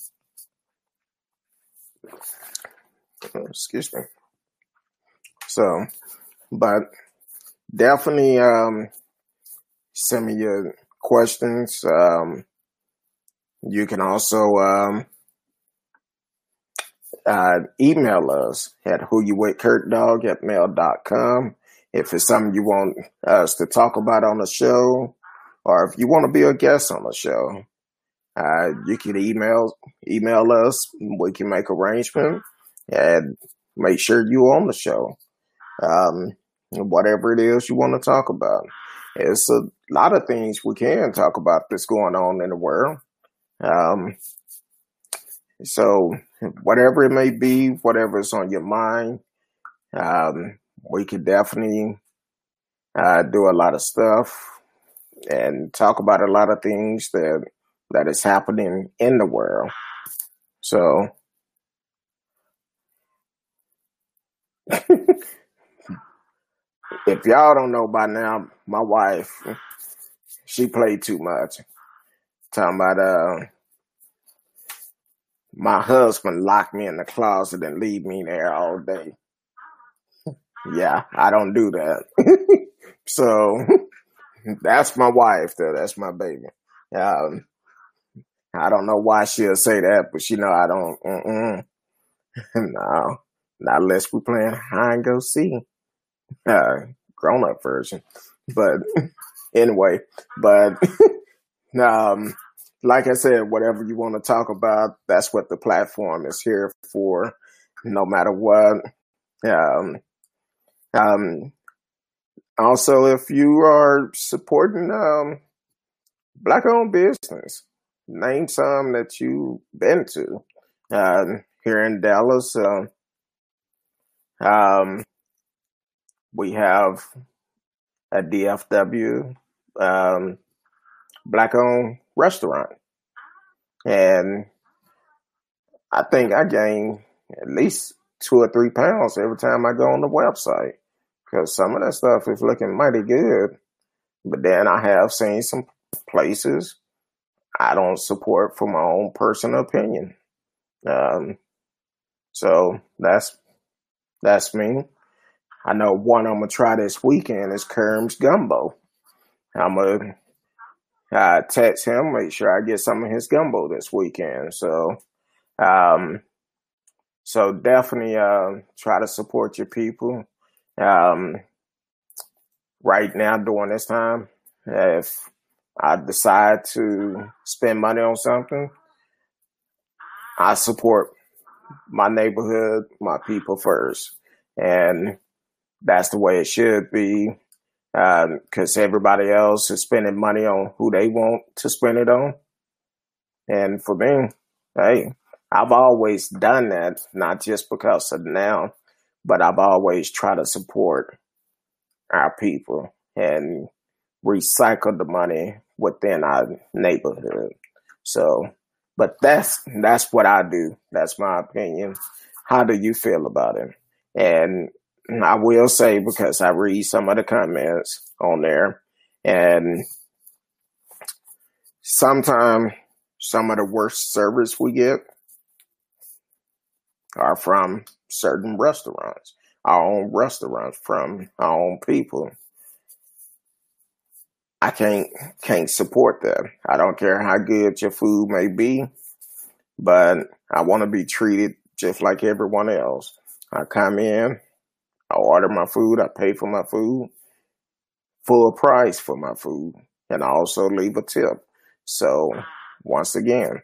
Excuse 3.49 3.93
me. 3.93 4.01
So 5.47 5.85
but 6.51 6.83
definitely 7.75 8.39
um, 8.39 8.89
send 9.93 10.27
me 10.27 10.35
your 10.35 10.75
questions. 11.01 11.81
Um, 11.85 12.45
you 13.61 13.85
can 13.85 14.01
also 14.01 14.55
um, 14.55 15.05
uh, 17.25 17.59
email 17.79 18.31
us 18.31 18.73
at 18.85 19.01
who 19.09 19.23
you 19.23 19.35
with 19.35 19.57
Kurt 19.57 19.89
Dog 19.89 20.25
at 20.25 20.43
mail.com. 20.43 21.55
If 21.91 22.13
it's 22.13 22.27
something 22.27 22.53
you 22.53 22.63
want 22.63 22.97
us 23.25 23.55
to 23.55 23.65
talk 23.65 23.97
about 23.97 24.23
on 24.23 24.37
the 24.37 24.47
show, 24.47 25.15
or 25.69 25.85
if 25.85 25.99
you 25.99 26.07
want 26.07 26.25
to 26.25 26.31
be 26.31 26.43
a 26.43 26.53
guest 26.53 26.91
on 26.91 27.03
the 27.03 27.13
show, 27.13 27.63
uh, 28.35 28.69
you 28.87 28.97
can 28.97 29.17
email 29.17 29.77
email 30.09 30.45
us. 30.51 30.79
We 31.19 31.31
can 31.31 31.49
make 31.49 31.69
arrangement 31.69 32.41
and 32.91 33.37
make 33.77 33.99
sure 33.99 34.25
you 34.27 34.41
on 34.45 34.67
the 34.67 34.73
show. 34.73 35.17
Um, 35.81 36.31
whatever 36.71 37.33
it 37.33 37.39
is 37.39 37.69
you 37.69 37.75
want 37.75 38.01
to 38.01 38.03
talk 38.03 38.29
about. 38.29 38.65
It's 39.15 39.47
a 39.49 39.61
lot 39.91 40.15
of 40.15 40.27
things 40.27 40.59
we 40.63 40.75
can 40.75 41.11
talk 41.11 41.37
about 41.37 41.63
that's 41.69 41.85
going 41.85 42.15
on 42.15 42.43
in 42.43 42.49
the 42.49 42.55
world. 42.55 42.97
Um, 43.63 44.15
so 45.63 46.13
whatever 46.63 47.03
it 47.03 47.11
may 47.11 47.31
be, 47.31 47.69
whatever 47.81 48.19
is 48.19 48.33
on 48.33 48.49
your 48.49 48.61
mind, 48.61 49.19
um, 49.95 50.59
we 50.89 51.05
could 51.05 51.25
definitely 51.25 51.97
uh, 52.97 53.23
do 53.23 53.49
a 53.49 53.55
lot 53.55 53.73
of 53.73 53.81
stuff 53.81 54.58
and 55.29 55.73
talk 55.73 55.99
about 55.99 56.21
a 56.21 56.31
lot 56.31 56.49
of 56.49 56.61
things 56.61 57.09
that 57.11 57.45
that 57.91 58.07
is 58.07 58.23
happening 58.23 58.89
in 58.99 59.17
the 59.17 59.25
world. 59.25 59.71
So 60.61 61.09
if 64.69 65.25
y'all 67.25 67.55
don't 67.55 67.71
know 67.71 67.87
by 67.87 68.05
now, 68.05 68.47
my 68.67 68.81
wife, 68.81 69.31
she 70.45 70.67
played 70.67 71.01
too 71.01 71.19
much. 71.19 71.57
Talking 72.53 72.75
about 72.75 72.99
uh 72.99 73.45
my 75.53 75.81
husband 75.81 76.43
locked 76.43 76.73
me 76.73 76.87
in 76.87 76.97
the 76.97 77.05
closet 77.05 77.63
and 77.63 77.79
leave 77.79 78.05
me 78.05 78.23
there 78.23 78.53
all 78.53 78.79
day. 78.79 79.13
yeah, 80.75 81.03
I 81.13 81.31
don't 81.31 81.53
do 81.53 81.71
that. 81.71 82.05
so 83.07 83.65
that's 84.61 84.97
my 84.97 85.09
wife 85.09 85.53
though. 85.57 85.73
That's 85.75 85.97
my 85.97 86.11
baby. 86.11 86.47
Um, 86.95 87.45
I 88.55 88.69
don't 88.69 88.85
know 88.87 88.97
why 88.97 89.25
she'll 89.25 89.55
say 89.55 89.79
that, 89.81 90.05
but 90.11 90.21
she 90.21 90.35
know 90.35 90.51
I 90.51 90.67
don't. 90.67 90.99
Mm-mm. 91.03 91.63
no, 92.55 93.17
not 93.59 93.81
unless 93.81 94.11
we 94.11 94.21
playing 94.21 94.59
hide 94.71 94.93
and 94.93 95.03
go 95.03 95.19
see 95.19 95.59
uh, 96.47 96.77
grown 97.15 97.49
up 97.49 97.61
version. 97.61 98.01
But 98.53 98.79
anyway, 99.55 99.99
but 100.41 100.73
um, 101.81 102.33
like 102.83 103.07
I 103.07 103.13
said, 103.13 103.49
whatever 103.49 103.83
you 103.83 103.95
want 103.95 104.15
to 104.15 104.21
talk 104.27 104.49
about, 104.49 104.97
that's 105.07 105.33
what 105.33 105.49
the 105.49 105.57
platform 105.57 106.25
is 106.25 106.41
here 106.41 106.71
for. 106.91 107.33
No 107.85 108.05
matter 108.05 108.31
what. 108.31 108.77
Um, 109.47 109.97
um, 110.93 111.53
also, 112.59 113.05
if 113.05 113.29
you 113.29 113.59
are 113.59 114.11
supporting 114.13 114.91
um, 114.91 115.39
black-owned 116.35 116.91
business, 116.91 117.63
name 118.07 118.47
some 118.47 118.93
that 118.93 119.19
you've 119.19 119.59
been 119.77 120.05
to 120.13 120.43
uh, 120.91 121.25
here 121.63 121.83
in 121.83 122.01
Dallas. 122.01 122.55
Uh, 122.55 122.85
um, 124.41 125.03
we 126.33 126.51
have 126.53 127.05
a 128.11 128.21
DFW 128.21 129.35
um, 129.79 130.37
black 131.25 131.55
owned 131.55 131.99
restaurant. 132.15 132.71
And 133.85 134.45
I 135.91 136.03
think 136.03 136.33
I 136.33 136.43
gain 136.43 137.03
at 137.31 137.47
least 137.47 137.93
two 138.19 138.37
or 138.37 138.49
three 138.49 138.69
pounds 138.69 139.17
every 139.17 139.37
time 139.37 139.65
I 139.65 139.73
go 139.73 139.85
on 139.85 140.01
the 140.01 140.07
website 140.07 140.73
because 141.31 141.55
some 141.55 141.75
of 141.75 141.81
that 141.81 141.93
stuff 141.93 142.23
is 142.27 142.41
looking 142.41 142.75
mighty 142.75 143.01
good. 143.01 143.57
But 144.25 144.43
then 144.43 144.67
I 144.67 144.81
have 144.81 145.11
seen 145.11 145.41
some 145.41 145.65
places 146.09 146.75
I 147.59 147.75
don't 147.75 147.99
support 147.99 148.57
for 148.57 148.67
my 148.67 148.81
own 148.81 149.11
personal 149.13 149.61
opinion. 149.61 150.15
Um, 150.87 151.37
so 152.31 152.79
that's 152.97 153.37
that's 154.21 154.53
me. 154.53 154.83
I 155.65 155.73
know 155.73 155.93
one 155.93 156.25
I'm 156.25 156.35
gonna 156.35 156.47
try 156.47 156.75
this 156.75 157.03
weekend 157.03 157.53
is 157.53 157.63
Kerm's 157.63 158.15
Gumbo. 158.15 158.75
I'm 159.55 159.75
gonna 159.75 160.15
uh, 161.11 161.41
text 161.49 161.85
him, 161.85 162.13
make 162.13 162.31
sure 162.31 162.55
I 162.55 162.65
get 162.65 162.79
some 162.79 163.03
of 163.03 163.11
his 163.11 163.27
gumbo 163.27 163.67
this 163.67 163.91
weekend. 163.91 164.53
So, 164.53 164.97
um, 165.61 166.21
so 167.23 167.51
definitely 167.53 168.15
uh, 168.15 168.61
try 168.77 168.99
to 168.99 169.07
support 169.07 169.57
your 169.57 169.67
people. 169.67 170.25
Um, 170.79 171.35
right 172.83 173.13
now, 173.15 173.37
during 173.37 173.71
this 173.71 173.85
time, 173.85 174.29
if 174.65 175.29
I 175.81 175.97
decide 175.97 176.65
to 176.73 177.31
spend 177.43 177.79
money 177.79 178.01
on 178.01 178.15
something, 178.15 178.69
I 180.37 180.53
support 180.53 181.09
my 181.89 182.07
neighborhood, 182.07 182.85
my 183.01 183.17
people 183.25 183.57
first. 183.57 184.17
And 184.57 185.17
that's 185.81 186.09
the 186.09 186.17
way 186.17 186.39
it 186.39 186.47
should 186.47 186.91
be. 186.91 187.29
Because 187.91 188.77
um, 188.77 188.83
everybody 188.83 189.31
else 189.31 189.71
is 189.71 189.81
spending 189.81 190.19
money 190.19 190.45
on 190.45 190.73
who 190.77 190.91
they 190.91 191.07
want 191.07 191.43
to 191.57 191.69
spend 191.69 191.97
it 191.97 192.07
on. 192.07 192.35
And 193.47 193.83
for 193.83 193.95
me, 193.95 194.29
hey, 194.77 195.13
I've 195.51 195.71
always 195.71 196.29
done 196.29 196.69
that, 196.69 197.01
not 197.13 197.41
just 197.41 197.69
because 197.69 198.11
of 198.11 198.23
now, 198.23 198.75
but 199.29 199.43
I've 199.43 199.59
always 199.59 200.11
tried 200.11 200.37
to 200.37 200.45
support 200.45 201.19
our 202.11 202.35
people 202.39 202.93
and 203.15 203.67
recycle 204.25 204.97
the 204.97 205.05
money 205.05 205.55
within 205.77 206.23
our 206.23 206.59
neighborhood. 206.73 207.53
So, 208.03 208.47
but 208.97 209.17
that's 209.21 209.61
that's 209.81 210.11
what 210.11 210.25
I 210.25 210.41
do. 210.41 210.75
That's 210.91 211.19
my 211.19 211.41
opinion. 211.41 211.93
How 212.45 212.63
do 212.63 212.73
you 212.73 212.95
feel 212.95 213.27
about 213.27 213.55
it? 213.57 213.69
And 214.15 214.69
I 215.23 215.35
will 215.35 215.67
say 215.67 215.99
because 215.99 216.41
I 216.41 216.49
read 216.49 216.83
some 216.83 217.07
of 217.07 217.15
the 217.15 217.23
comments 217.23 218.11
on 218.19 218.41
there, 218.41 218.81
and 219.23 219.85
sometimes 221.83 222.73
some 223.19 223.51
of 223.51 223.57
the 223.57 223.65
worst 223.65 224.11
service 224.11 224.59
we 224.59 224.71
get 224.71 225.01
are 227.15 227.35
from 227.35 227.85
certain 228.09 228.57
restaurants, 228.57 229.35
our 229.65 229.83
own 229.83 230.11
restaurants, 230.13 230.79
from 230.83 231.29
our 231.39 231.59
own 231.59 231.79
people. 231.85 232.29
I 234.61 234.71
can't 234.71 235.07
can't 235.41 235.69
support 235.69 236.21
that. 236.23 236.43
I 236.67 236.77
don't 236.77 236.97
care 236.97 237.21
how 237.21 237.37
good 237.37 237.81
your 237.81 237.91
food 237.91 238.29
may 238.29 238.47
be, 238.47 238.85
but 239.77 240.17
I 240.51 240.61
want 240.61 240.81
to 240.83 240.87
be 240.87 241.05
treated 241.05 241.53
just 241.77 242.01
like 242.01 242.23
everyone 242.23 242.69
else. 242.69 243.17
I 243.53 243.63
come 243.63 243.99
in, 243.99 244.39
I 245.09 245.15
order 245.15 245.47
my 245.47 245.65
food, 245.65 245.99
I 245.99 246.07
pay 246.15 246.33
for 246.33 246.51
my 246.51 246.63
food, 246.69 247.09
full 248.27 248.51
price 248.51 248.99
for 248.99 249.15
my 249.15 249.33
food, 249.35 249.73
and 250.09 250.23
I 250.23 250.27
also 250.27 250.67
leave 250.69 250.97
a 250.97 251.01
tip. 251.01 251.45
So 251.85 252.31
once 252.83 253.15
again, 253.15 253.61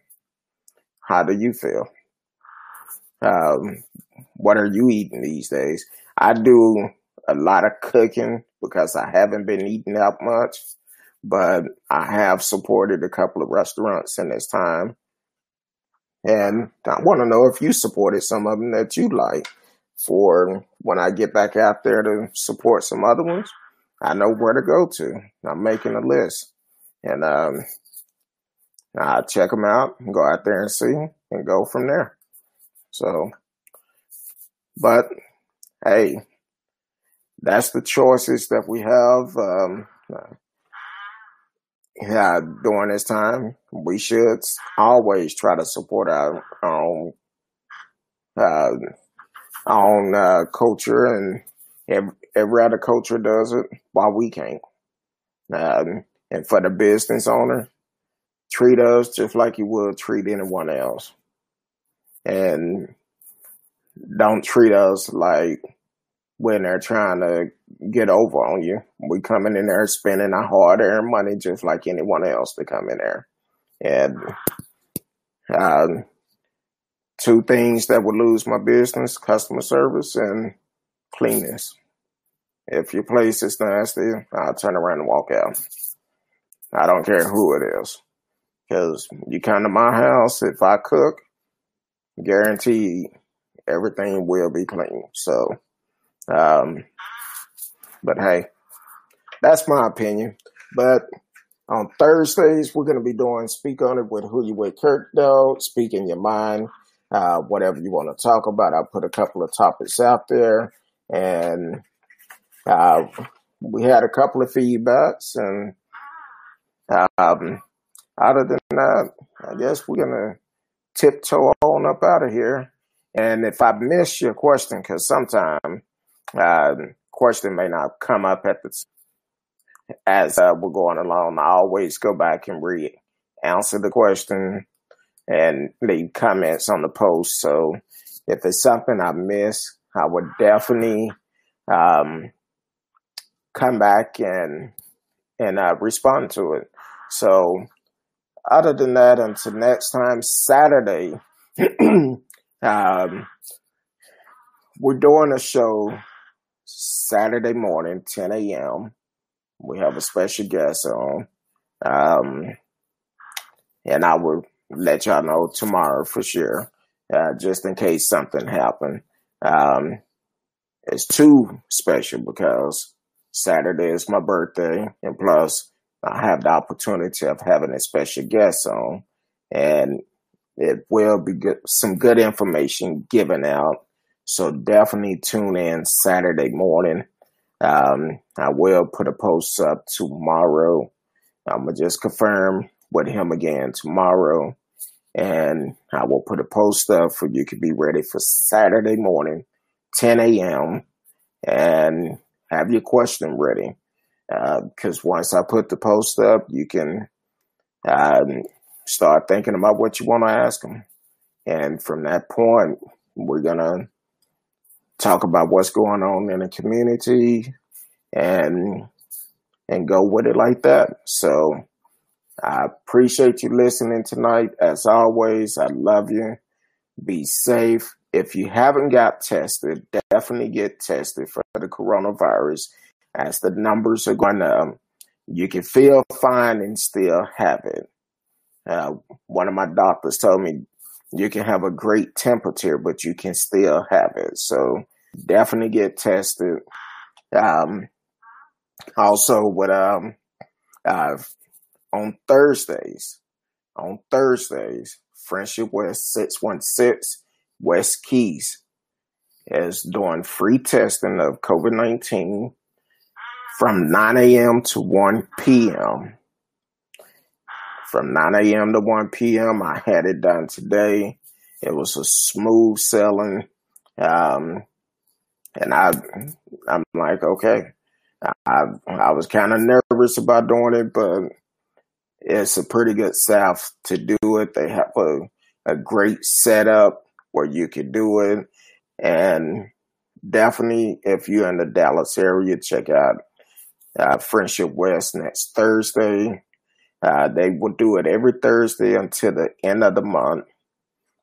how 1.02 1.24
do 1.24 1.34
you 1.38 1.54
feel? 1.54 1.88
Um, 3.26 3.84
what 4.36 4.58
are 4.58 4.68
you 4.72 4.90
eating 4.90 5.22
these 5.22 5.50
days? 5.50 5.86
I 6.18 6.34
do 6.34 6.90
a 7.28 7.34
lot 7.34 7.66
of 7.66 7.72
cooking 7.82 8.44
because 8.62 8.96
I 8.96 9.10
haven't 9.10 9.46
been 9.46 9.66
eating 9.66 9.98
out 9.98 10.18
much, 10.22 10.58
but 11.24 11.64
I 11.90 12.06
have 12.12 12.44
supported 12.44 13.04
a 13.04 13.10
couple 13.10 13.42
of 13.42 13.50
restaurants 13.50 14.18
in 14.20 14.30
this 14.30 14.48
time. 14.48 14.96
And 16.24 16.72
I 16.86 17.02
want 17.02 17.20
to 17.22 17.28
know 17.28 17.48
if 17.48 17.62
you 17.62 17.74
supported 17.74 18.24
some 18.24 18.48
of 18.48 18.60
them 18.60 18.72
that 18.72 18.96
you 18.98 19.10
like 19.10 19.48
for 19.98 20.66
when 20.80 21.00
I 21.00 21.12
get 21.12 21.34
back 21.34 21.56
out 21.56 21.84
there 21.84 22.02
to 22.02 22.28
support 22.34 22.84
some 22.84 23.04
other 23.04 23.24
ones. 23.24 23.50
I 24.02 24.14
know 24.14 24.30
where 24.30 24.54
to 24.54 24.62
go 24.62 24.88
to. 24.98 25.22
I'm 25.48 25.64
making 25.64 25.96
a 25.96 26.06
list 26.06 26.52
and 27.04 27.24
um, 27.24 27.66
I 29.00 29.22
check 29.22 29.52
them 29.52 29.66
out 29.66 29.96
and 30.00 30.14
go 30.14 30.22
out 30.26 30.44
there 30.46 30.62
and 30.62 30.72
see 30.72 30.94
and 31.32 31.46
go 31.46 31.66
from 31.66 31.88
there. 31.88 32.15
So, 32.96 33.32
but 34.78 35.08
hey, 35.84 36.22
that's 37.42 37.72
the 37.72 37.82
choices 37.82 38.48
that 38.48 38.70
we 38.70 38.80
have. 38.80 39.36
Um, 39.36 39.88
yeah, 42.02 42.40
during 42.64 42.94
this 42.94 43.04
time, 43.04 43.58
we 43.74 44.00
should 44.00 44.40
always 44.78 45.36
try 45.36 45.58
to 45.58 45.66
support 45.66 46.10
our, 46.10 46.42
own, 46.64 47.12
uh, 48.40 48.72
our 49.66 49.98
own 49.98 50.16
uh, 50.16 50.46
culture, 50.58 51.04
and 51.04 51.42
every, 51.90 52.12
every 52.34 52.64
other 52.64 52.78
culture 52.78 53.18
does 53.18 53.52
it, 53.52 53.78
while 53.92 54.14
we 54.14 54.30
can't. 54.30 54.62
Um, 55.54 56.06
and 56.32 56.48
for 56.48 56.62
the 56.62 56.70
business 56.70 57.28
owner, 57.28 57.68
treat 58.54 58.80
us 58.80 59.10
just 59.10 59.36
like 59.36 59.58
you 59.58 59.66
would 59.66 59.98
treat 59.98 60.28
anyone 60.28 60.70
else 60.70 61.12
and 62.26 62.94
don't 64.18 64.44
treat 64.44 64.74
us 64.74 65.12
like 65.14 65.62
when 66.38 66.64
they're 66.64 66.80
trying 66.80 67.22
to 67.22 67.46
get 67.92 68.10
over 68.10 68.38
on 68.38 68.64
you. 68.64 68.82
We 69.10 69.22
coming 69.22 69.56
in 69.56 69.68
there 69.68 69.88
spending 69.88 70.34
our 70.34 70.48
hard 70.48 70.82
earned 70.82 71.10
money 71.10 71.36
just 71.38 71.64
like 71.64 71.88
anyone 71.88 72.26
else 72.28 72.54
to 72.56 72.66
come 72.66 72.90
in 72.90 72.98
there. 72.98 73.28
And 73.82 74.18
uh, 75.54 75.88
two 77.18 77.42
things 77.44 77.88
that 77.88 78.04
would 78.04 78.16
lose 78.16 78.48
my 78.48 78.58
business 78.58 79.18
customer 79.18 79.62
service 79.62 80.16
and 80.16 80.56
cleanness. 81.14 81.76
If 82.68 82.94
your 82.94 83.04
place 83.04 83.44
is 83.44 83.60
nasty, 83.60 84.12
I'll 84.34 84.56
turn 84.56 84.76
around 84.76 85.00
and 85.00 85.08
walk 85.08 85.30
out. 85.32 85.60
I 86.74 86.88
don't 86.88 87.06
care 87.06 87.24
who 87.24 87.56
it 87.56 87.82
is. 87.82 88.02
Because 88.68 89.08
you 89.28 89.40
come 89.40 89.64
to 89.64 89.70
my 89.70 89.92
house, 89.92 90.42
if 90.42 90.62
I 90.62 90.78
cook, 90.78 91.22
guaranteed 92.24 93.08
everything 93.68 94.28
will 94.28 94.52
be 94.52 94.66
clean. 94.66 95.04
So, 95.14 95.56
um, 96.34 96.86
but 98.04 98.18
hey, 98.20 98.46
that's 99.42 99.68
my 99.68 99.88
opinion. 99.88 100.38
But 100.76 101.04
on 101.68 101.90
Thursdays, 101.98 102.74
we're 102.76 102.86
going 102.86 102.98
to 102.98 103.04
be 103.04 103.14
doing 103.14 103.48
Speak 103.48 103.82
On 103.82 103.98
It 103.98 104.12
with 104.12 104.24
Who 104.26 104.46
You 104.46 104.54
With 104.54 104.76
Kurt, 104.80 105.10
though. 105.16 105.58
Speak 105.60 105.94
in 105.94 106.08
your 106.08 106.20
mind, 106.20 106.68
uh, 107.12 107.40
whatever 107.40 107.80
you 107.80 107.92
want 107.92 108.16
to 108.16 108.22
talk 108.22 108.46
about. 108.48 108.74
I'll 108.74 108.90
put 108.92 109.04
a 109.04 109.10
couple 109.10 109.44
of 109.44 109.52
topics 109.56 110.00
out 110.00 110.28
there. 110.30 110.74
And 111.10 111.82
uh, 112.68 113.04
we 113.62 113.84
had 113.84 114.04
a 114.04 114.10
couple 114.10 114.42
of 114.42 114.52
feedbacks. 114.52 115.36
And 115.36 115.74
um, 117.18 117.62
other 118.22 118.46
than 118.48 118.60
that, 118.72 119.12
I 119.48 119.56
guess 119.56 119.88
we're 119.88 120.06
going 120.06 120.12
to 120.12 120.40
tiptoe 120.96 121.54
on 121.62 121.86
up 121.86 122.04
out 122.04 122.24
of 122.24 122.32
here. 122.32 122.72
And 123.14 123.46
if 123.46 123.62
I 123.62 123.74
miss 123.80 124.22
your 124.22 124.34
question, 124.34 124.82
because 124.82 125.08
sometimes 125.08 125.84
uh, 126.38 126.76
question 127.12 127.56
may 127.56 127.68
not 127.68 128.00
come 128.02 128.26
up 128.26 128.46
at 128.46 128.62
the 128.64 128.72
as 130.08 130.40
uh, 130.40 130.52
we're 130.60 130.72
going 130.72 130.98
along, 130.98 131.38
I 131.40 131.52
always 131.52 131.98
go 131.98 132.16
back 132.16 132.48
and 132.48 132.64
read, 132.64 132.92
answer 133.44 133.78
the 133.80 133.92
question, 133.92 134.66
and 135.28 135.70
leave 135.82 136.14
comments 136.14 136.70
on 136.70 136.82
the 136.82 136.90
post. 136.90 137.40
So 137.40 137.76
if 138.28 138.40
it's 138.44 138.64
something 138.64 139.00
I 139.00 139.12
miss, 139.12 139.78
I 139.96 140.08
would 140.08 140.26
definitely 140.40 141.12
um, 141.72 142.32
come 143.54 143.80
back 143.80 144.20
and 144.20 144.72
and 145.38 145.60
uh, 145.60 145.76
respond 145.80 146.32
to 146.32 146.54
it. 146.54 146.70
So 147.10 147.66
other 148.50 148.74
than 148.74 148.94
that, 148.94 149.20
until 149.20 149.54
next 149.54 149.92
time, 149.92 150.22
Saturday, 150.22 151.14
um, 152.62 153.28
we're 154.80 155.00
doing 155.00 155.32
a 155.36 155.40
show 155.40 155.98
Saturday 156.66 157.54
morning, 157.54 158.04
10 158.08 158.32
a.m. 158.32 158.92
We 159.60 159.80
have 159.80 159.98
a 159.98 160.02
special 160.02 160.48
guest 160.48 160.86
on. 160.86 161.28
Um, 161.86 162.58
and 163.86 164.04
I 164.04 164.16
will 164.16 164.44
let 164.70 165.06
y'all 165.06 165.24
know 165.24 165.50
tomorrow 165.54 166.04
for 166.06 166.24
sure, 166.24 166.72
uh, 167.14 167.34
just 167.40 167.66
in 167.66 167.76
case 167.76 168.08
something 168.08 168.48
happened. 168.48 169.02
Um, 169.44 170.00
it's 170.84 171.08
too 171.08 171.62
special 171.70 172.22
because 172.22 172.94
Saturday 173.32 173.92
is 173.92 174.10
my 174.10 174.20
birthday, 174.20 174.88
and 175.04 175.18
plus 175.18 175.72
I 176.06 176.22
have 176.22 176.44
the 176.44 176.50
opportunity 176.50 177.26
of 177.26 177.42
having 177.42 177.72
a 177.72 177.80
special 177.80 178.26
guest 178.26 178.68
on, 178.68 179.04
and 179.52 180.02
it 180.56 180.86
will 180.90 181.20
be 181.20 181.34
good, 181.34 181.58
some 181.66 181.96
good 181.96 182.20
information 182.20 183.08
given 183.10 183.44
out. 183.44 183.86
So 184.24 184.52
definitely 184.52 185.18
tune 185.18 185.58
in 185.58 185.86
Saturday 185.86 186.50
morning. 186.50 187.06
Um, 187.60 188.20
I 188.38 188.50
will 188.50 188.86
put 188.86 189.08
a 189.08 189.14
post 189.14 189.60
up 189.60 189.86
tomorrow. 189.88 190.92
I'm 191.48 191.66
gonna 191.66 191.76
just 191.76 192.02
confirm 192.02 192.70
with 192.92 193.08
him 193.08 193.32
again 193.32 193.72
tomorrow, 193.74 194.56
and 195.16 195.76
I 195.92 196.06
will 196.06 196.22
put 196.22 196.40
a 196.40 196.44
post 196.44 196.90
up 196.92 197.14
for 197.14 197.28
you 197.28 197.46
to 197.46 197.56
be 197.56 197.72
ready 197.72 198.04
for 198.04 198.20
Saturday 198.20 198.96
morning, 198.96 199.46
10 199.96 200.20
a.m. 200.20 200.84
and 201.48 202.20
have 202.52 202.72
your 202.72 202.82
question 202.82 203.38
ready 203.38 203.76
because 204.28 205.00
uh, 205.00 205.02
once 205.04 205.34
I 205.34 205.42
put 205.48 205.70
the 205.70 205.78
post 205.78 206.20
up, 206.20 206.48
you 206.50 206.66
can 206.66 207.08
um, 207.88 208.44
start 208.86 209.28
thinking 209.28 209.56
about 209.56 209.78
what 209.80 210.00
you 210.00 210.06
want 210.06 210.24
to 210.26 210.34
ask 210.34 210.62
them. 210.62 210.84
And 211.46 211.82
from 211.82 212.04
that 212.04 212.30
point, 212.30 212.80
we're 213.16 213.42
gonna 213.42 213.88
talk 214.98 215.24
about 215.24 215.50
what's 215.50 215.70
going 215.70 216.02
on 216.02 216.32
in 216.32 216.40
the 216.40 216.50
community 216.50 217.54
and 218.14 218.86
and 219.68 219.88
go 219.88 220.04
with 220.04 220.26
it 220.26 220.36
like 220.36 220.62
that. 220.64 220.98
So 221.06 221.68
I 222.44 222.66
appreciate 222.66 223.44
you 223.44 223.50
listening 223.50 224.04
tonight. 224.04 224.52
As 224.60 224.86
always, 224.86 225.58
I 225.58 225.68
love 225.68 226.12
you. 226.12 226.38
Be 227.04 227.24
safe. 227.26 227.96
If 228.14 228.36
you 228.36 228.50
haven't 228.50 228.90
got 228.90 229.22
tested, 229.22 229.86
definitely 230.10 230.50
get 230.50 230.80
tested 230.80 231.30
for 231.30 231.44
the 231.54 231.68
coronavirus 231.68 232.70
as 233.18 233.40
the 233.40 233.52
numbers 233.52 234.08
are 234.08 234.16
going 234.16 234.42
up. 234.42 234.78
You 235.28 235.48
can 235.48 235.64
feel 235.64 236.04
fine 236.22 236.58
and 236.58 236.78
still 236.78 237.28
have 237.38 237.62
it. 237.66 237.90
Uh, 238.70 238.94
one 239.28 239.48
of 239.48 239.54
my 239.54 239.68
doctors 239.68 240.18
told 240.18 240.42
me 240.42 240.66
you 241.14 241.30
can 241.30 241.44
have 241.46 241.64
a 241.64 241.72
great 241.72 242.16
temperature, 242.16 242.78
but 242.78 243.04
you 243.04 243.16
can 243.16 243.34
still 243.34 243.86
have 243.90 244.14
it. 244.16 244.38
So 244.38 244.84
definitely 245.26 245.70
get 245.70 245.98
tested. 245.98 246.60
Um, 247.36 247.88
also, 248.98 249.42
with 249.46 249.70
um, 249.70 250.16
on 250.86 252.18
Thursdays, 252.28 253.20
on 253.76 254.00
Thursdays, 254.12 255.00
Friendship 255.16 255.70
West 255.72 256.14
six 256.14 256.42
one 256.42 256.62
six 256.62 257.24
West 257.60 258.06
Kiest 258.08 258.58
is 259.48 259.82
doing 259.82 260.24
free 260.24 260.60
testing 260.60 261.20
of 261.20 261.42
COVID 261.42 261.72
nineteen 261.72 262.54
from 263.58 263.90
nine 263.90 264.18
a.m. 264.18 264.62
to 264.64 264.82
one 264.82 265.28
p.m. 265.40 266.18
From 267.96 268.14
9 268.14 268.36
a.m. 268.36 268.74
to 268.74 268.82
1 268.82 269.10
p.m., 269.10 269.62
I 269.62 269.82
had 269.86 270.06
it 270.06 270.20
done 270.20 270.48
today. 270.48 271.18
It 271.62 271.74
was 271.74 271.96
a 271.96 272.04
smooth 272.04 272.78
selling. 272.78 273.48
Um, 273.98 274.64
and 275.56 275.74
I, 275.74 275.94
I'm 276.68 276.84
like, 276.94 277.24
okay. 277.24 277.68
I, 278.46 278.64
I 278.88 279.12
was 279.12 279.28
kind 279.28 279.54
of 279.54 279.62
nervous 279.62 280.18
about 280.18 280.48
doing 280.48 280.74
it, 280.74 280.94
but 280.94 281.32
it's 282.20 282.58
a 282.58 282.66
pretty 282.66 282.94
good 282.94 283.16
staff 283.16 283.72
to 283.86 283.98
do 283.98 284.38
it. 284.40 284.56
They 284.56 284.70
have 284.70 284.92
a, 284.98 285.20
a 285.66 285.76
great 285.76 286.24
setup 286.24 287.04
where 287.32 287.46
you 287.46 287.68
could 287.68 287.92
do 287.92 288.20
it. 288.20 288.46
And 289.00 289.68
definitely, 290.28 291.00
if 291.04 291.30
you're 291.30 291.48
in 291.48 291.58
the 291.58 291.66
Dallas 291.66 292.18
area, 292.18 292.58
check 292.60 292.90
out 292.90 293.22
uh, 294.00 294.18
Friendship 294.18 294.72
West 294.74 295.16
next 295.16 295.54
Thursday. 295.56 296.44
Uh, 297.02 297.28
they 297.28 297.50
will 297.50 297.74
do 297.78 297.98
it 297.98 298.08
every 298.08 298.34
Thursday 298.42 298.96
until 298.96 299.34
the 299.34 299.50
end 299.64 299.84
of 299.84 299.96
the 299.96 300.02
month. 300.02 300.46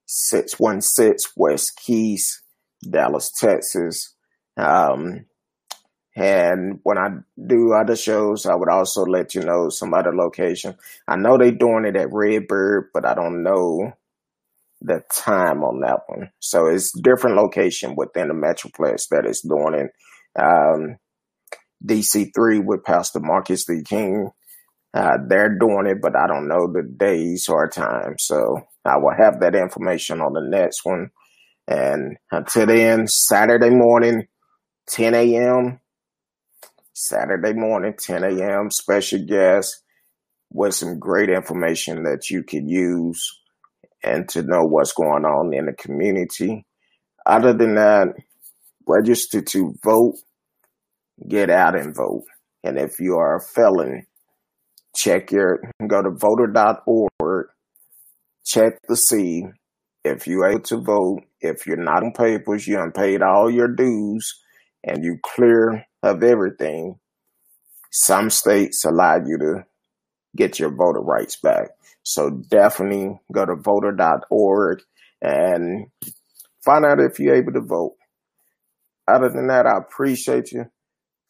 616 0.07 1.33
West 1.37 1.81
Kiest, 1.83 2.41
Dallas, 2.89 3.33
Texas. 3.33 4.15
Um, 4.57 5.27
and 6.15 6.81
when 6.83 6.99
I 6.99 7.09
do 7.47 7.73
other 7.73 7.97
shows, 7.97 8.45
I 8.45 8.55
would 8.55 8.69
also 8.69 9.05
let 9.05 9.35
you 9.35 9.43
know 9.43 9.71
some 9.71 9.95
other 9.95 10.15
location. 10.15 10.75
I 11.09 11.17
know 11.17 11.39
they're 11.39 11.51
doing 11.51 11.87
it 11.87 11.97
at 11.97 12.13
Redbird, 12.13 12.91
but 12.93 13.07
I 13.07 13.15
don't 13.15 13.43
know 13.43 13.93
the 14.83 15.03
time 15.11 15.63
on 15.63 15.81
that 15.81 16.01
one. 16.09 16.31
So 16.41 16.67
it's 16.67 16.93
different 17.01 17.37
location 17.37 17.95
within 17.97 18.29
the 18.29 18.35
Metroplex 18.35 19.09
that 19.11 19.25
is 19.27 19.41
doing 19.41 19.75
it. 19.75 19.91
Um, 20.39 20.97
DC3 21.85 22.65
with 22.65 22.85
Pastor 22.85 23.21
Marcus 23.21 23.69
Lee 23.69 23.83
King 23.83 24.31
uh, 24.95 25.17
they're 25.27 25.57
doing 25.59 25.87
it, 25.87 26.03
but 26.03 26.17
I 26.17 26.27
don't 26.27 26.49
know 26.49 26.71
the 26.71 26.83
days 26.83 27.49
or 27.49 27.69
time. 27.69 28.17
So 28.19 28.61
I 28.85 28.99
will 28.99 29.15
have 29.17 29.41
that 29.41 29.55
information 29.55 30.21
on 30.21 30.35
the 30.35 30.43
next 30.43 30.85
one. 30.85 31.11
And 31.67 32.19
until 32.31 32.67
then, 32.67 33.07
Saturday 33.07 33.71
morning, 33.71 34.27
10 34.89 35.15
a.m. 35.15 35.81
Saturday 36.93 37.55
morning, 37.55 37.95
10 37.99 38.23
a.m. 38.23 38.71
Special 38.71 39.25
guest 39.25 39.83
with 40.51 40.75
some 40.75 40.99
great 40.99 41.31
information 41.31 42.03
that 42.03 42.29
you 42.29 42.43
can 42.43 42.69
use 42.69 43.27
and 44.05 44.29
to 44.29 44.43
know 44.43 44.65
what's 44.65 44.93
going 44.93 45.25
on 45.25 45.55
in 45.55 45.67
the 45.67 45.73
community. 45.73 46.67
Other 47.25 47.55
than 47.55 47.77
that, 47.77 48.09
register 48.87 49.41
to 49.41 49.75
vote, 49.83 50.17
get 51.29 51.51
out 51.51 51.79
and 51.79 51.95
vote. 51.95 52.25
And 52.65 52.79
if 52.79 53.01
you 53.01 53.17
are 53.17 53.37
a 53.37 53.41
felon, 53.41 54.07
check 54.95 55.33
your 55.33 55.61
go 55.87 56.03
to 56.03 56.11
voter.org 56.11 57.47
check 58.45 58.81
to 58.89 58.97
see 58.97 59.45
if 60.05 60.27
you're 60.27 60.49
able 60.49 60.63
to 60.63 60.81
vote. 60.81 61.21
If 61.41 61.67
you're 61.67 61.77
not 61.77 62.03
on 62.03 62.13
papers 62.13 62.67
you 62.67 62.81
unpaid 62.81 63.23
all 63.23 63.51
your 63.51 63.69
dues 63.69 64.41
and 64.85 65.05
you 65.05 65.19
clear 65.23 65.87
of 66.03 66.23
everything. 66.23 66.99
Some 67.91 68.31
states 68.31 68.85
allow 68.85 69.17
you 69.17 69.39
to 69.39 69.65
get 70.37 70.59
your 70.59 70.75
voter 70.75 71.01
rights 71.01 71.37
back. 71.37 71.69
So 72.03 72.31
definitely 72.51 73.21
go 73.33 73.45
to 73.45 73.55
voter.org 73.55 74.81
and 75.21 75.87
find 76.65 76.85
out 76.85 77.01
if 77.01 77.21
you're 77.21 77.37
able 77.37 77.53
to 77.53 77.61
vote. 77.61 77.97
Other 79.07 79.29
than 79.29 79.49
that 79.49 79.67
i 79.67 79.77
appreciate 79.79 80.53
you 80.53 80.65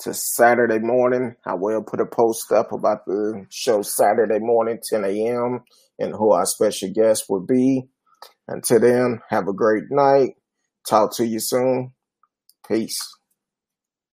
to 0.03 0.14
Saturday 0.14 0.78
morning. 0.78 1.36
I 1.46 1.55
will 1.55 1.82
put 1.82 2.00
a 2.00 2.07
post 2.07 2.53
up 2.53 2.72
about 2.72 3.07
the 3.07 3.46
show 3.50 3.82
Saturday 3.82 4.38
morning, 4.40 4.78
10 4.82 5.05
a.m., 5.05 5.61
and 5.98 6.12
who 6.12 6.32
our 6.32 6.46
special 6.46 6.90
guest 6.92 7.24
will 7.28 7.44
be. 7.44 7.88
Until 8.48 8.80
then, 8.80 9.20
have 9.28 9.48
a 9.48 9.53
great 9.53 9.84
night. 9.90 10.30
Talk 10.88 11.14
to 11.16 11.26
you 11.26 11.38
soon. 11.38 11.92
Peace. 12.66 12.98